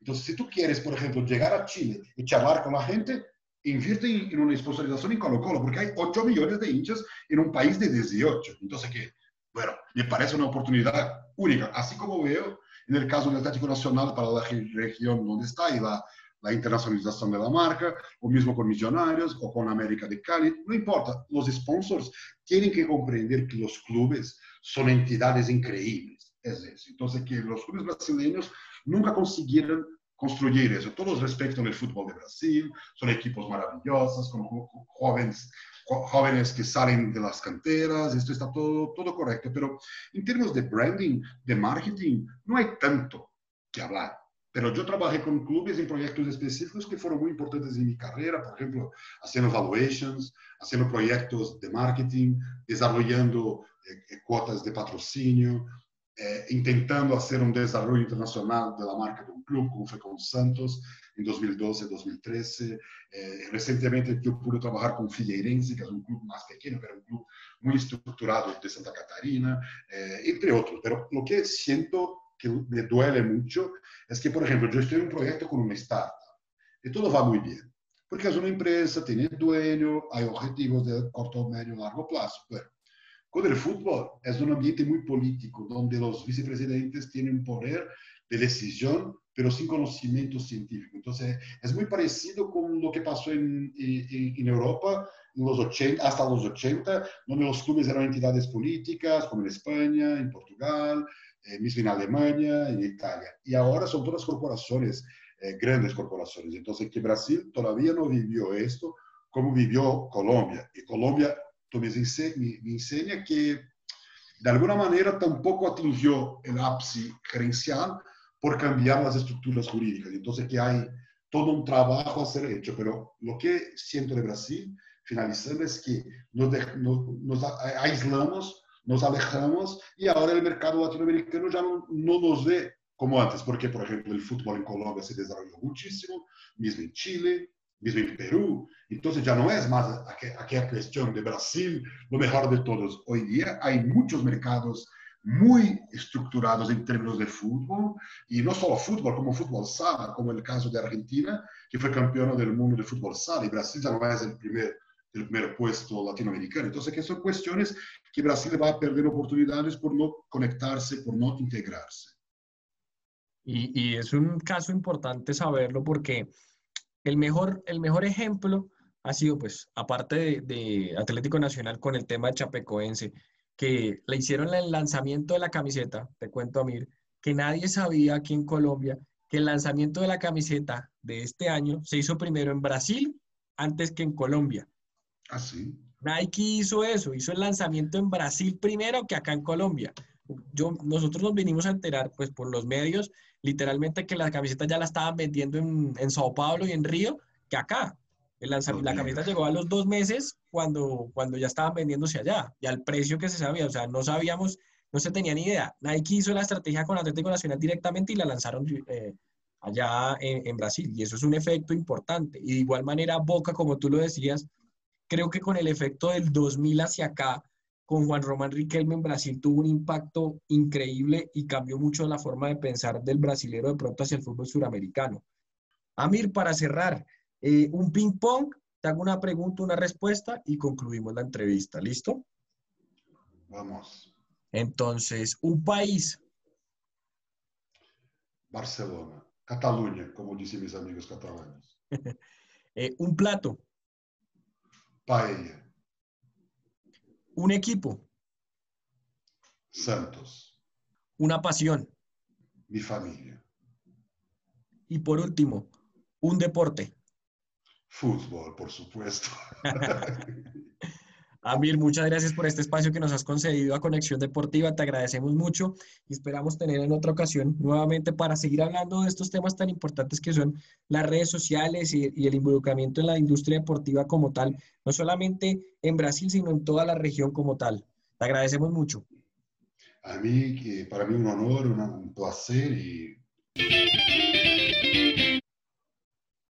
Entonces, 0.00 0.24
si 0.24 0.36
tú 0.36 0.48
quieres, 0.48 0.80
por 0.80 0.94
ejemplo, 0.94 1.24
llegar 1.24 1.52
a 1.52 1.64
Chile 1.64 2.00
y 2.16 2.24
charlar 2.24 2.62
con 2.62 2.74
la 2.74 2.82
gente, 2.82 3.24
invierte 3.70 4.32
en 4.32 4.40
una 4.40 4.56
sponsorización 4.56 5.12
en 5.12 5.18
Colo 5.18 5.40
Colo, 5.40 5.60
porque 5.60 5.80
hay 5.80 5.88
8 5.96 6.24
millones 6.24 6.60
de 6.60 6.70
hinchas 6.70 7.04
en 7.28 7.40
un 7.40 7.52
país 7.52 7.78
de 7.78 7.88
18. 7.88 8.58
Entonces, 8.62 8.90
que, 8.90 9.12
bueno, 9.52 9.72
me 9.94 10.04
parece 10.04 10.36
una 10.36 10.46
oportunidad 10.46 11.26
única, 11.36 11.66
así 11.74 11.96
como 11.96 12.22
veo 12.22 12.60
en 12.88 12.96
el 12.96 13.08
caso 13.08 13.28
del 13.28 13.38
Atlético 13.38 13.66
Nacional 13.66 14.14
para 14.14 14.30
la 14.30 14.42
región 14.74 15.26
donde 15.26 15.46
está 15.46 15.74
y 15.74 15.80
la, 15.80 16.04
la 16.42 16.52
internacionalización 16.52 17.32
de 17.32 17.38
la 17.38 17.50
marca, 17.50 17.94
o 18.20 18.30
mismo 18.30 18.54
con 18.54 18.68
Millonarios 18.68 19.36
o 19.40 19.52
con 19.52 19.68
América 19.68 20.06
de 20.06 20.20
Cali, 20.20 20.54
no 20.64 20.74
importa, 20.74 21.26
los 21.30 21.46
sponsors 21.46 22.12
tienen 22.44 22.70
que 22.70 22.86
comprender 22.86 23.48
que 23.48 23.56
los 23.56 23.80
clubes 23.80 24.38
son 24.60 24.88
entidades 24.88 25.48
increíbles. 25.48 26.32
Es 26.40 26.62
eso. 26.62 26.90
Entonces, 26.90 27.22
que 27.22 27.36
los 27.36 27.64
clubes 27.64 27.86
brasileños 27.86 28.52
nunca 28.84 29.12
consiguieron 29.12 29.84
construir 30.16 30.72
eso. 30.72 30.92
Todos 30.92 31.20
respetan 31.20 31.66
el 31.66 31.74
fútbol 31.74 32.08
de 32.08 32.14
Brasil, 32.14 32.72
son 32.94 33.10
equipos 33.10 33.48
maravillosos, 33.48 34.30
con 34.30 34.46
jóvenes, 34.88 35.50
jóvenes 35.86 36.52
que 36.52 36.64
salen 36.64 37.12
de 37.12 37.20
las 37.20 37.40
canteras, 37.40 38.14
esto 38.14 38.32
está 38.32 38.50
todo, 38.50 38.92
todo 38.94 39.14
correcto, 39.14 39.50
pero 39.52 39.78
en 40.12 40.24
términos 40.24 40.52
de 40.52 40.62
branding, 40.62 41.22
de 41.44 41.54
marketing, 41.54 42.26
no 42.46 42.56
hay 42.56 42.76
tanto 42.80 43.30
que 43.70 43.82
hablar. 43.82 44.18
pero 44.52 44.72
yo 44.72 44.86
trabajé 44.86 45.20
con 45.20 45.44
clubes 45.44 45.78
en 45.78 45.86
proyectos 45.86 46.28
específicos 46.28 46.86
que 46.86 46.96
fueron 46.96 47.20
muy 47.20 47.30
importantes 47.32 47.76
en 47.76 47.88
mi 47.88 47.94
carrera, 47.94 48.42
por 48.42 48.54
ejemplo, 48.54 48.90
haciendo 49.22 49.50
valuations, 49.50 50.32
haciendo 50.58 50.90
proyectos 50.90 51.60
de 51.60 51.68
marketing, 51.68 52.38
desarrollando 52.66 53.66
eh, 53.86 54.18
cuotas 54.24 54.64
de 54.64 54.72
patrocinio, 54.72 55.66
eh, 56.18 56.46
intentando 56.48 57.14
hacer 57.14 57.42
un 57.42 57.52
desarrollo 57.52 58.00
internacional 58.00 58.74
de 58.78 58.86
la 58.86 58.96
marca 58.96 59.22
de 59.22 59.32
un 59.32 59.42
club, 59.42 59.68
como 59.68 59.86
fue 59.86 59.98
con 59.98 60.18
Santos 60.18 60.82
en 61.16 61.24
2012, 61.24 61.88
2013. 61.88 62.78
Eh, 63.12 63.48
recientemente 63.52 64.18
yo 64.22 64.38
pude 64.40 64.58
trabajar 64.58 64.96
con 64.96 65.10
Figueirense, 65.10 65.76
que 65.76 65.82
es 65.82 65.88
un 65.90 66.02
club 66.02 66.22
más 66.24 66.44
pequeño, 66.48 66.78
pero 66.80 66.94
un 66.94 67.02
club 67.02 67.26
muy 67.60 67.76
estructurado 67.76 68.54
de 68.62 68.68
Santa 68.68 68.94
Catarina, 68.94 69.60
eh, 69.90 70.22
entre 70.24 70.52
otros. 70.52 70.80
Pero 70.82 71.06
lo 71.12 71.22
que 71.22 71.44
siento 71.44 72.20
que 72.38 72.48
me 72.48 72.82
duele 72.82 73.22
mucho 73.22 73.72
es 74.08 74.18
que, 74.18 74.30
por 74.30 74.42
ejemplo, 74.42 74.70
yo 74.70 74.80
estoy 74.80 74.98
en 74.98 75.04
un 75.04 75.10
proyecto 75.10 75.48
con 75.48 75.60
una 75.60 75.74
startup 75.74 76.14
y 76.82 76.90
todo 76.90 77.12
va 77.12 77.24
muy 77.24 77.40
bien, 77.40 77.72
porque 78.08 78.28
es 78.28 78.36
una 78.36 78.48
empresa, 78.48 79.04
tiene 79.04 79.28
dueño, 79.28 80.04
hay 80.12 80.24
objetivos 80.24 80.86
de 80.86 81.10
corto, 81.10 81.48
medio, 81.48 81.74
largo 81.76 82.06
plazo. 82.06 82.40
Pero 82.48 82.70
con 83.36 83.44
el 83.44 83.54
fútbol 83.54 84.12
es 84.22 84.40
un 84.40 84.50
ambiente 84.52 84.82
muy 84.82 85.02
político, 85.02 85.66
donde 85.68 86.00
los 86.00 86.24
vicepresidentes 86.24 87.10
tienen 87.10 87.44
poder 87.44 87.86
de 88.30 88.38
decisión, 88.38 89.14
pero 89.34 89.50
sin 89.50 89.66
conocimiento 89.66 90.38
científico. 90.38 90.96
Entonces, 90.96 91.36
es 91.60 91.74
muy 91.74 91.84
parecido 91.84 92.50
con 92.50 92.80
lo 92.80 92.90
que 92.90 93.02
pasó 93.02 93.32
en, 93.32 93.74
en, 93.78 94.34
en 94.38 94.48
Europa 94.48 95.06
en 95.34 95.44
los 95.44 95.58
80, 95.58 96.02
hasta 96.02 96.24
los 96.24 96.46
80, 96.46 97.06
donde 97.26 97.44
los 97.44 97.62
clubes 97.62 97.86
eran 97.88 98.04
entidades 98.04 98.48
políticas, 98.48 99.26
como 99.26 99.42
en 99.42 99.48
España, 99.48 100.18
en 100.18 100.30
Portugal, 100.30 101.04
eh, 101.44 101.60
mismo 101.60 101.82
en 101.82 101.88
Alemania, 101.88 102.70
en 102.70 102.82
Italia. 102.82 103.28
Y 103.44 103.54
ahora 103.54 103.86
son 103.86 104.02
todas 104.02 104.24
corporaciones, 104.24 105.04
eh, 105.42 105.58
grandes 105.60 105.92
corporaciones. 105.92 106.54
Entonces, 106.54 106.90
que 106.90 107.00
Brasil 107.00 107.50
todavía 107.52 107.92
no 107.92 108.08
vivió 108.08 108.54
esto 108.54 108.94
como 109.28 109.52
vivió 109.52 110.08
Colombia. 110.10 110.70
Y 110.74 110.86
Colombia 110.86 111.36
me, 111.80 111.88
me, 111.88 112.60
me 112.62 112.72
enseña 112.72 113.24
que 113.24 113.60
de 114.40 114.50
alguna 114.50 114.74
manera 114.74 115.18
tampoco 115.18 115.72
atingió 115.72 116.40
el 116.44 116.58
ápice 116.58 117.12
gerencial 117.30 117.98
por 118.40 118.58
cambiar 118.58 119.02
las 119.02 119.16
estructuras 119.16 119.68
jurídicas. 119.68 120.12
Entonces 120.12 120.46
que 120.48 120.58
hay 120.58 120.86
todo 121.30 121.52
un 121.52 121.64
trabajo 121.64 122.22
a 122.22 122.26
ser 122.26 122.46
hecho, 122.46 122.74
pero 122.76 123.16
lo 123.20 123.38
que 123.38 123.72
siento 123.76 124.14
de 124.14 124.22
Brasil, 124.22 124.76
finalizando, 125.04 125.64
es 125.64 125.82
que 125.82 126.04
nos, 126.32 126.50
nos, 126.76 127.06
nos 127.22 127.44
aislamos, 127.78 128.62
nos 128.84 129.02
alejamos 129.02 129.80
y 129.96 130.08
ahora 130.08 130.32
el 130.32 130.42
mercado 130.42 130.84
latinoamericano 130.84 131.50
ya 131.50 131.62
no, 131.62 131.86
no 131.90 132.20
nos 132.20 132.44
ve 132.44 132.72
como 132.94 133.20
antes, 133.20 133.42
porque, 133.42 133.68
por 133.68 133.84
ejemplo, 133.84 134.14
el 134.14 134.20
fútbol 134.20 134.56
en 134.56 134.64
Colombia 134.64 135.02
se 135.02 135.14
desarrolló 135.14 135.58
muchísimo, 135.60 136.26
mismo 136.56 136.84
en 136.84 136.92
Chile, 136.92 137.50
mismo 137.80 138.00
en 138.00 138.16
Perú. 138.16 138.68
Entonces 138.88 139.24
ya 139.24 139.34
no 139.34 139.50
es 139.50 139.68
más 139.68 140.02
aquella 140.38 140.68
cuestión 140.68 141.12
de 141.12 141.22
Brasil, 141.22 141.82
lo 142.10 142.18
mejor 142.18 142.50
de 142.50 142.58
todos. 142.64 143.02
Hoy 143.06 143.22
día 143.22 143.58
hay 143.62 143.84
muchos 143.84 144.22
mercados 144.22 144.88
muy 145.26 145.80
estructurados 145.90 146.70
en 146.70 146.84
términos 146.84 147.18
de 147.18 147.26
fútbol, 147.26 147.94
y 148.28 148.42
no 148.42 148.54
solo 148.54 148.76
fútbol, 148.76 149.16
como 149.16 149.32
fútbol 149.32 149.66
sala, 149.66 150.14
como 150.14 150.30
el 150.30 150.40
caso 150.40 150.70
de 150.70 150.78
Argentina, 150.78 151.44
que 151.68 151.80
fue 151.80 151.90
campeona 151.90 152.36
del 152.36 152.52
mundo 152.52 152.76
de 152.76 152.84
fútbol 152.84 153.16
sala, 153.16 153.44
y 153.44 153.48
Brasil 153.48 153.82
ya 153.82 153.90
no 153.90 154.08
es 154.08 154.22
el 154.22 154.38
primer, 154.38 154.76
el 155.14 155.28
primer 155.28 155.56
puesto 155.56 156.06
latinoamericano. 156.08 156.66
Entonces, 156.66 156.94
que 156.94 157.02
son 157.02 157.20
cuestiones 157.20 157.76
que 158.12 158.22
Brasil 158.22 158.52
va 158.62 158.68
a 158.68 158.78
perder 158.78 159.04
oportunidades 159.08 159.76
por 159.76 159.92
no 159.96 160.14
conectarse, 160.28 160.98
por 160.98 161.16
no 161.16 161.36
integrarse. 161.40 162.10
Y, 163.42 163.72
y 163.74 163.96
es 163.96 164.12
un 164.12 164.38
caso 164.38 164.70
importante 164.70 165.34
saberlo 165.34 165.82
porque 165.82 166.30
el 167.08 167.16
mejor, 167.16 167.62
el 167.66 167.80
mejor 167.80 168.04
ejemplo 168.04 168.68
ha 169.02 169.12
sido, 169.12 169.38
pues, 169.38 169.70
aparte 169.74 170.40
de, 170.40 170.94
Atlético 170.98 171.38
Nacional 171.38 171.78
con 171.78 171.94
el 171.94 172.06
tema 172.06 172.28
de 172.28 172.34
Chapecoense, 172.34 173.12
que 173.56 174.02
le 174.06 174.16
hicieron 174.16 174.52
el 174.52 174.70
lanzamiento 174.70 175.34
de 175.34 175.40
la 175.40 175.48
camiseta, 175.48 176.08
te 176.18 176.28
cuento, 176.28 176.60
Amir, 176.60 176.88
que 177.20 177.32
nadie 177.32 177.68
sabía 177.68 178.16
aquí 178.16 178.34
en 178.34 178.44
Colombia 178.44 178.98
que 179.28 179.38
el 179.38 179.44
lanzamiento 179.44 180.00
de 180.00 180.08
la 180.08 180.18
camiseta 180.18 180.90
de 181.02 181.22
este 181.22 181.48
año 181.48 181.80
se 181.84 181.96
hizo 181.96 182.18
primero 182.18 182.52
en 182.52 182.60
Brasil 182.60 183.20
antes 183.56 183.92
que 183.92 184.02
en 184.02 184.12
Colombia. 184.12 184.68
¿Ah, 185.30 185.38
sí? 185.38 185.74
Nike 186.00 186.42
hizo 186.42 186.84
eso, 186.84 187.14
hizo 187.14 187.32
el 187.32 187.40
lanzamiento 187.40 187.98
en 187.98 188.10
Brasil 188.10 188.58
primero 188.60 189.04
que 189.06 189.16
acá 189.16 189.32
en 189.32 189.42
Colombia. 189.42 189.92
Yo, 190.52 190.72
nosotros 190.84 191.22
nos 191.22 191.34
vinimos 191.34 191.66
a 191.66 191.70
enterar, 191.70 192.12
pues, 192.16 192.30
por 192.30 192.50
los 192.50 192.66
medios 192.66 193.10
literalmente 193.46 194.06
que 194.06 194.16
la 194.16 194.30
camiseta 194.30 194.66
ya 194.66 194.78
la 194.78 194.84
estaban 194.84 195.16
vendiendo 195.16 195.58
en, 195.58 195.94
en 195.98 196.10
Sao 196.10 196.34
Paulo 196.34 196.66
y 196.66 196.72
en 196.72 196.84
Río, 196.84 197.18
que 197.48 197.56
acá. 197.56 197.96
El 198.38 198.50
la 198.50 198.94
camiseta 198.94 199.24
llegó 199.24 199.46
a 199.46 199.50
los 199.50 199.66
dos 199.66 199.86
meses 199.86 200.36
cuando, 200.50 201.10
cuando 201.14 201.38
ya 201.38 201.46
estaban 201.46 201.72
vendiéndose 201.72 202.18
allá 202.18 202.52
y 202.60 202.66
al 202.66 202.82
precio 202.82 203.16
que 203.16 203.30
se 203.30 203.38
sabía. 203.38 203.64
O 203.64 203.70
sea, 203.70 203.86
no 203.86 204.02
sabíamos, 204.02 204.58
no 204.92 205.00
se 205.00 205.10
tenía 205.10 205.32
ni 205.32 205.44
idea. 205.44 205.74
Nike 205.80 206.16
hizo 206.16 206.34
la 206.34 206.42
estrategia 206.42 206.84
con 206.84 206.98
Atlético 206.98 207.30
Nacional 207.30 207.58
directamente 207.58 208.12
y 208.12 208.16
la 208.16 208.26
lanzaron 208.26 208.66
eh, 208.88 209.14
allá 209.60 210.18
en, 210.20 210.46
en, 210.46 210.56
Brasil. 210.56 210.92
Y 210.94 211.02
eso 211.02 211.16
es 211.16 211.22
un 211.22 211.32
efecto 211.32 211.72
importante. 211.72 212.38
Y 212.38 212.52
de 212.52 212.60
igual 212.60 212.84
manera, 212.84 213.16
Boca, 213.16 213.54
como 213.54 213.78
tú 213.78 213.88
lo 213.88 213.98
decías, 213.98 214.46
creo 215.08 215.30
que 215.30 215.40
con 215.40 215.56
el 215.56 215.66
efecto 215.66 216.10
del 216.10 216.30
2000 216.30 216.80
hacia 216.82 217.06
acá, 217.06 217.42
con 217.86 218.04
Juan 218.04 218.22
Román 218.22 218.50
Riquelme 218.50 218.96
en 218.96 219.02
Brasil 219.02 219.40
tuvo 219.40 219.60
un 219.60 219.66
impacto 219.66 220.42
increíble 220.48 221.30
y 221.32 221.46
cambió 221.46 221.78
mucho 221.78 222.06
la 222.06 222.18
forma 222.18 222.48
de 222.48 222.56
pensar 222.56 223.02
del 223.02 223.18
brasilero 223.18 223.68
de 223.68 223.76
pronto 223.76 224.02
hacia 224.02 224.16
el 224.16 224.24
fútbol 224.24 224.46
suramericano. 224.46 225.24
Amir, 225.94 226.32
para 226.32 226.52
cerrar, 226.52 227.06
eh, 227.40 227.68
un 227.72 227.92
ping-pong, 227.92 228.52
te 228.80 228.88
hago 228.88 229.02
una 229.02 229.20
pregunta, 229.20 229.62
una 229.62 229.76
respuesta 229.76 230.42
y 230.44 230.58
concluimos 230.58 231.14
la 231.14 231.22
entrevista. 231.22 231.80
¿Listo? 231.80 232.26
Vamos. 233.48 234.12
Entonces, 234.50 235.38
un 235.40 235.62
país. 235.64 236.20
Barcelona. 238.50 239.22
Cataluña, 239.44 240.12
como 240.12 240.34
dicen 240.34 240.60
mis 240.60 240.74
amigos 240.74 241.06
catalanes. 241.06 241.78
eh, 242.74 242.94
un 242.98 243.14
plato. 243.14 243.58
Paella. 245.06 245.65
Un 247.36 247.50
equipo. 247.52 248.00
Santos. 249.70 250.58
Una 251.18 251.42
pasión. 251.42 251.86
Mi 252.68 252.80
familia. 252.80 253.44
Y 254.88 254.98
por 255.00 255.20
último, 255.20 255.68
un 256.20 256.38
deporte. 256.38 256.96
Fútbol, 257.88 258.56
por 258.56 258.70
supuesto. 258.70 259.28
Amir, 261.48 261.78
muchas 261.78 262.06
gracias 262.06 262.32
por 262.32 262.44
este 262.44 262.60
espacio 262.60 262.90
que 262.90 262.98
nos 262.98 263.12
has 263.12 263.22
concedido 263.22 263.76
a 263.76 263.80
Conexión 263.80 264.18
Deportiva. 264.18 264.74
Te 264.74 264.82
agradecemos 264.82 265.32
mucho 265.32 265.76
y 266.08 266.14
esperamos 266.14 266.58
tener 266.58 266.80
en 266.80 266.90
otra 266.90 267.12
ocasión 267.12 267.54
nuevamente 267.60 268.12
para 268.12 268.34
seguir 268.34 268.62
hablando 268.62 269.02
de 269.02 269.08
estos 269.08 269.30
temas 269.30 269.54
tan 269.54 269.70
importantes 269.70 270.20
que 270.20 270.32
son 270.32 270.60
las 270.88 271.06
redes 271.06 271.30
sociales 271.30 271.94
y, 271.94 272.06
el 272.06 272.34
involucramiento 272.34 273.00
en 273.00 273.06
la 273.06 273.16
industria 273.16 273.60
deportiva 273.60 274.08
como 274.08 274.32
tal, 274.32 274.56
no 274.84 274.90
solamente 274.90 275.62
en 275.82 275.96
Brasil, 275.96 276.28
sino 276.30 276.50
en 276.50 276.64
toda 276.64 276.84
la 276.84 276.96
región 276.96 277.30
como 277.30 277.56
tal. 277.56 277.84
Te 278.18 278.24
agradecemos 278.24 278.72
mucho. 278.72 279.06
A 280.02 280.18
mí, 280.18 280.84
para 280.90 281.06
mí 281.06 281.14
un 281.14 281.28
honor, 281.28 281.68
un 281.68 282.12
placer 282.12 282.72
y 282.72 283.16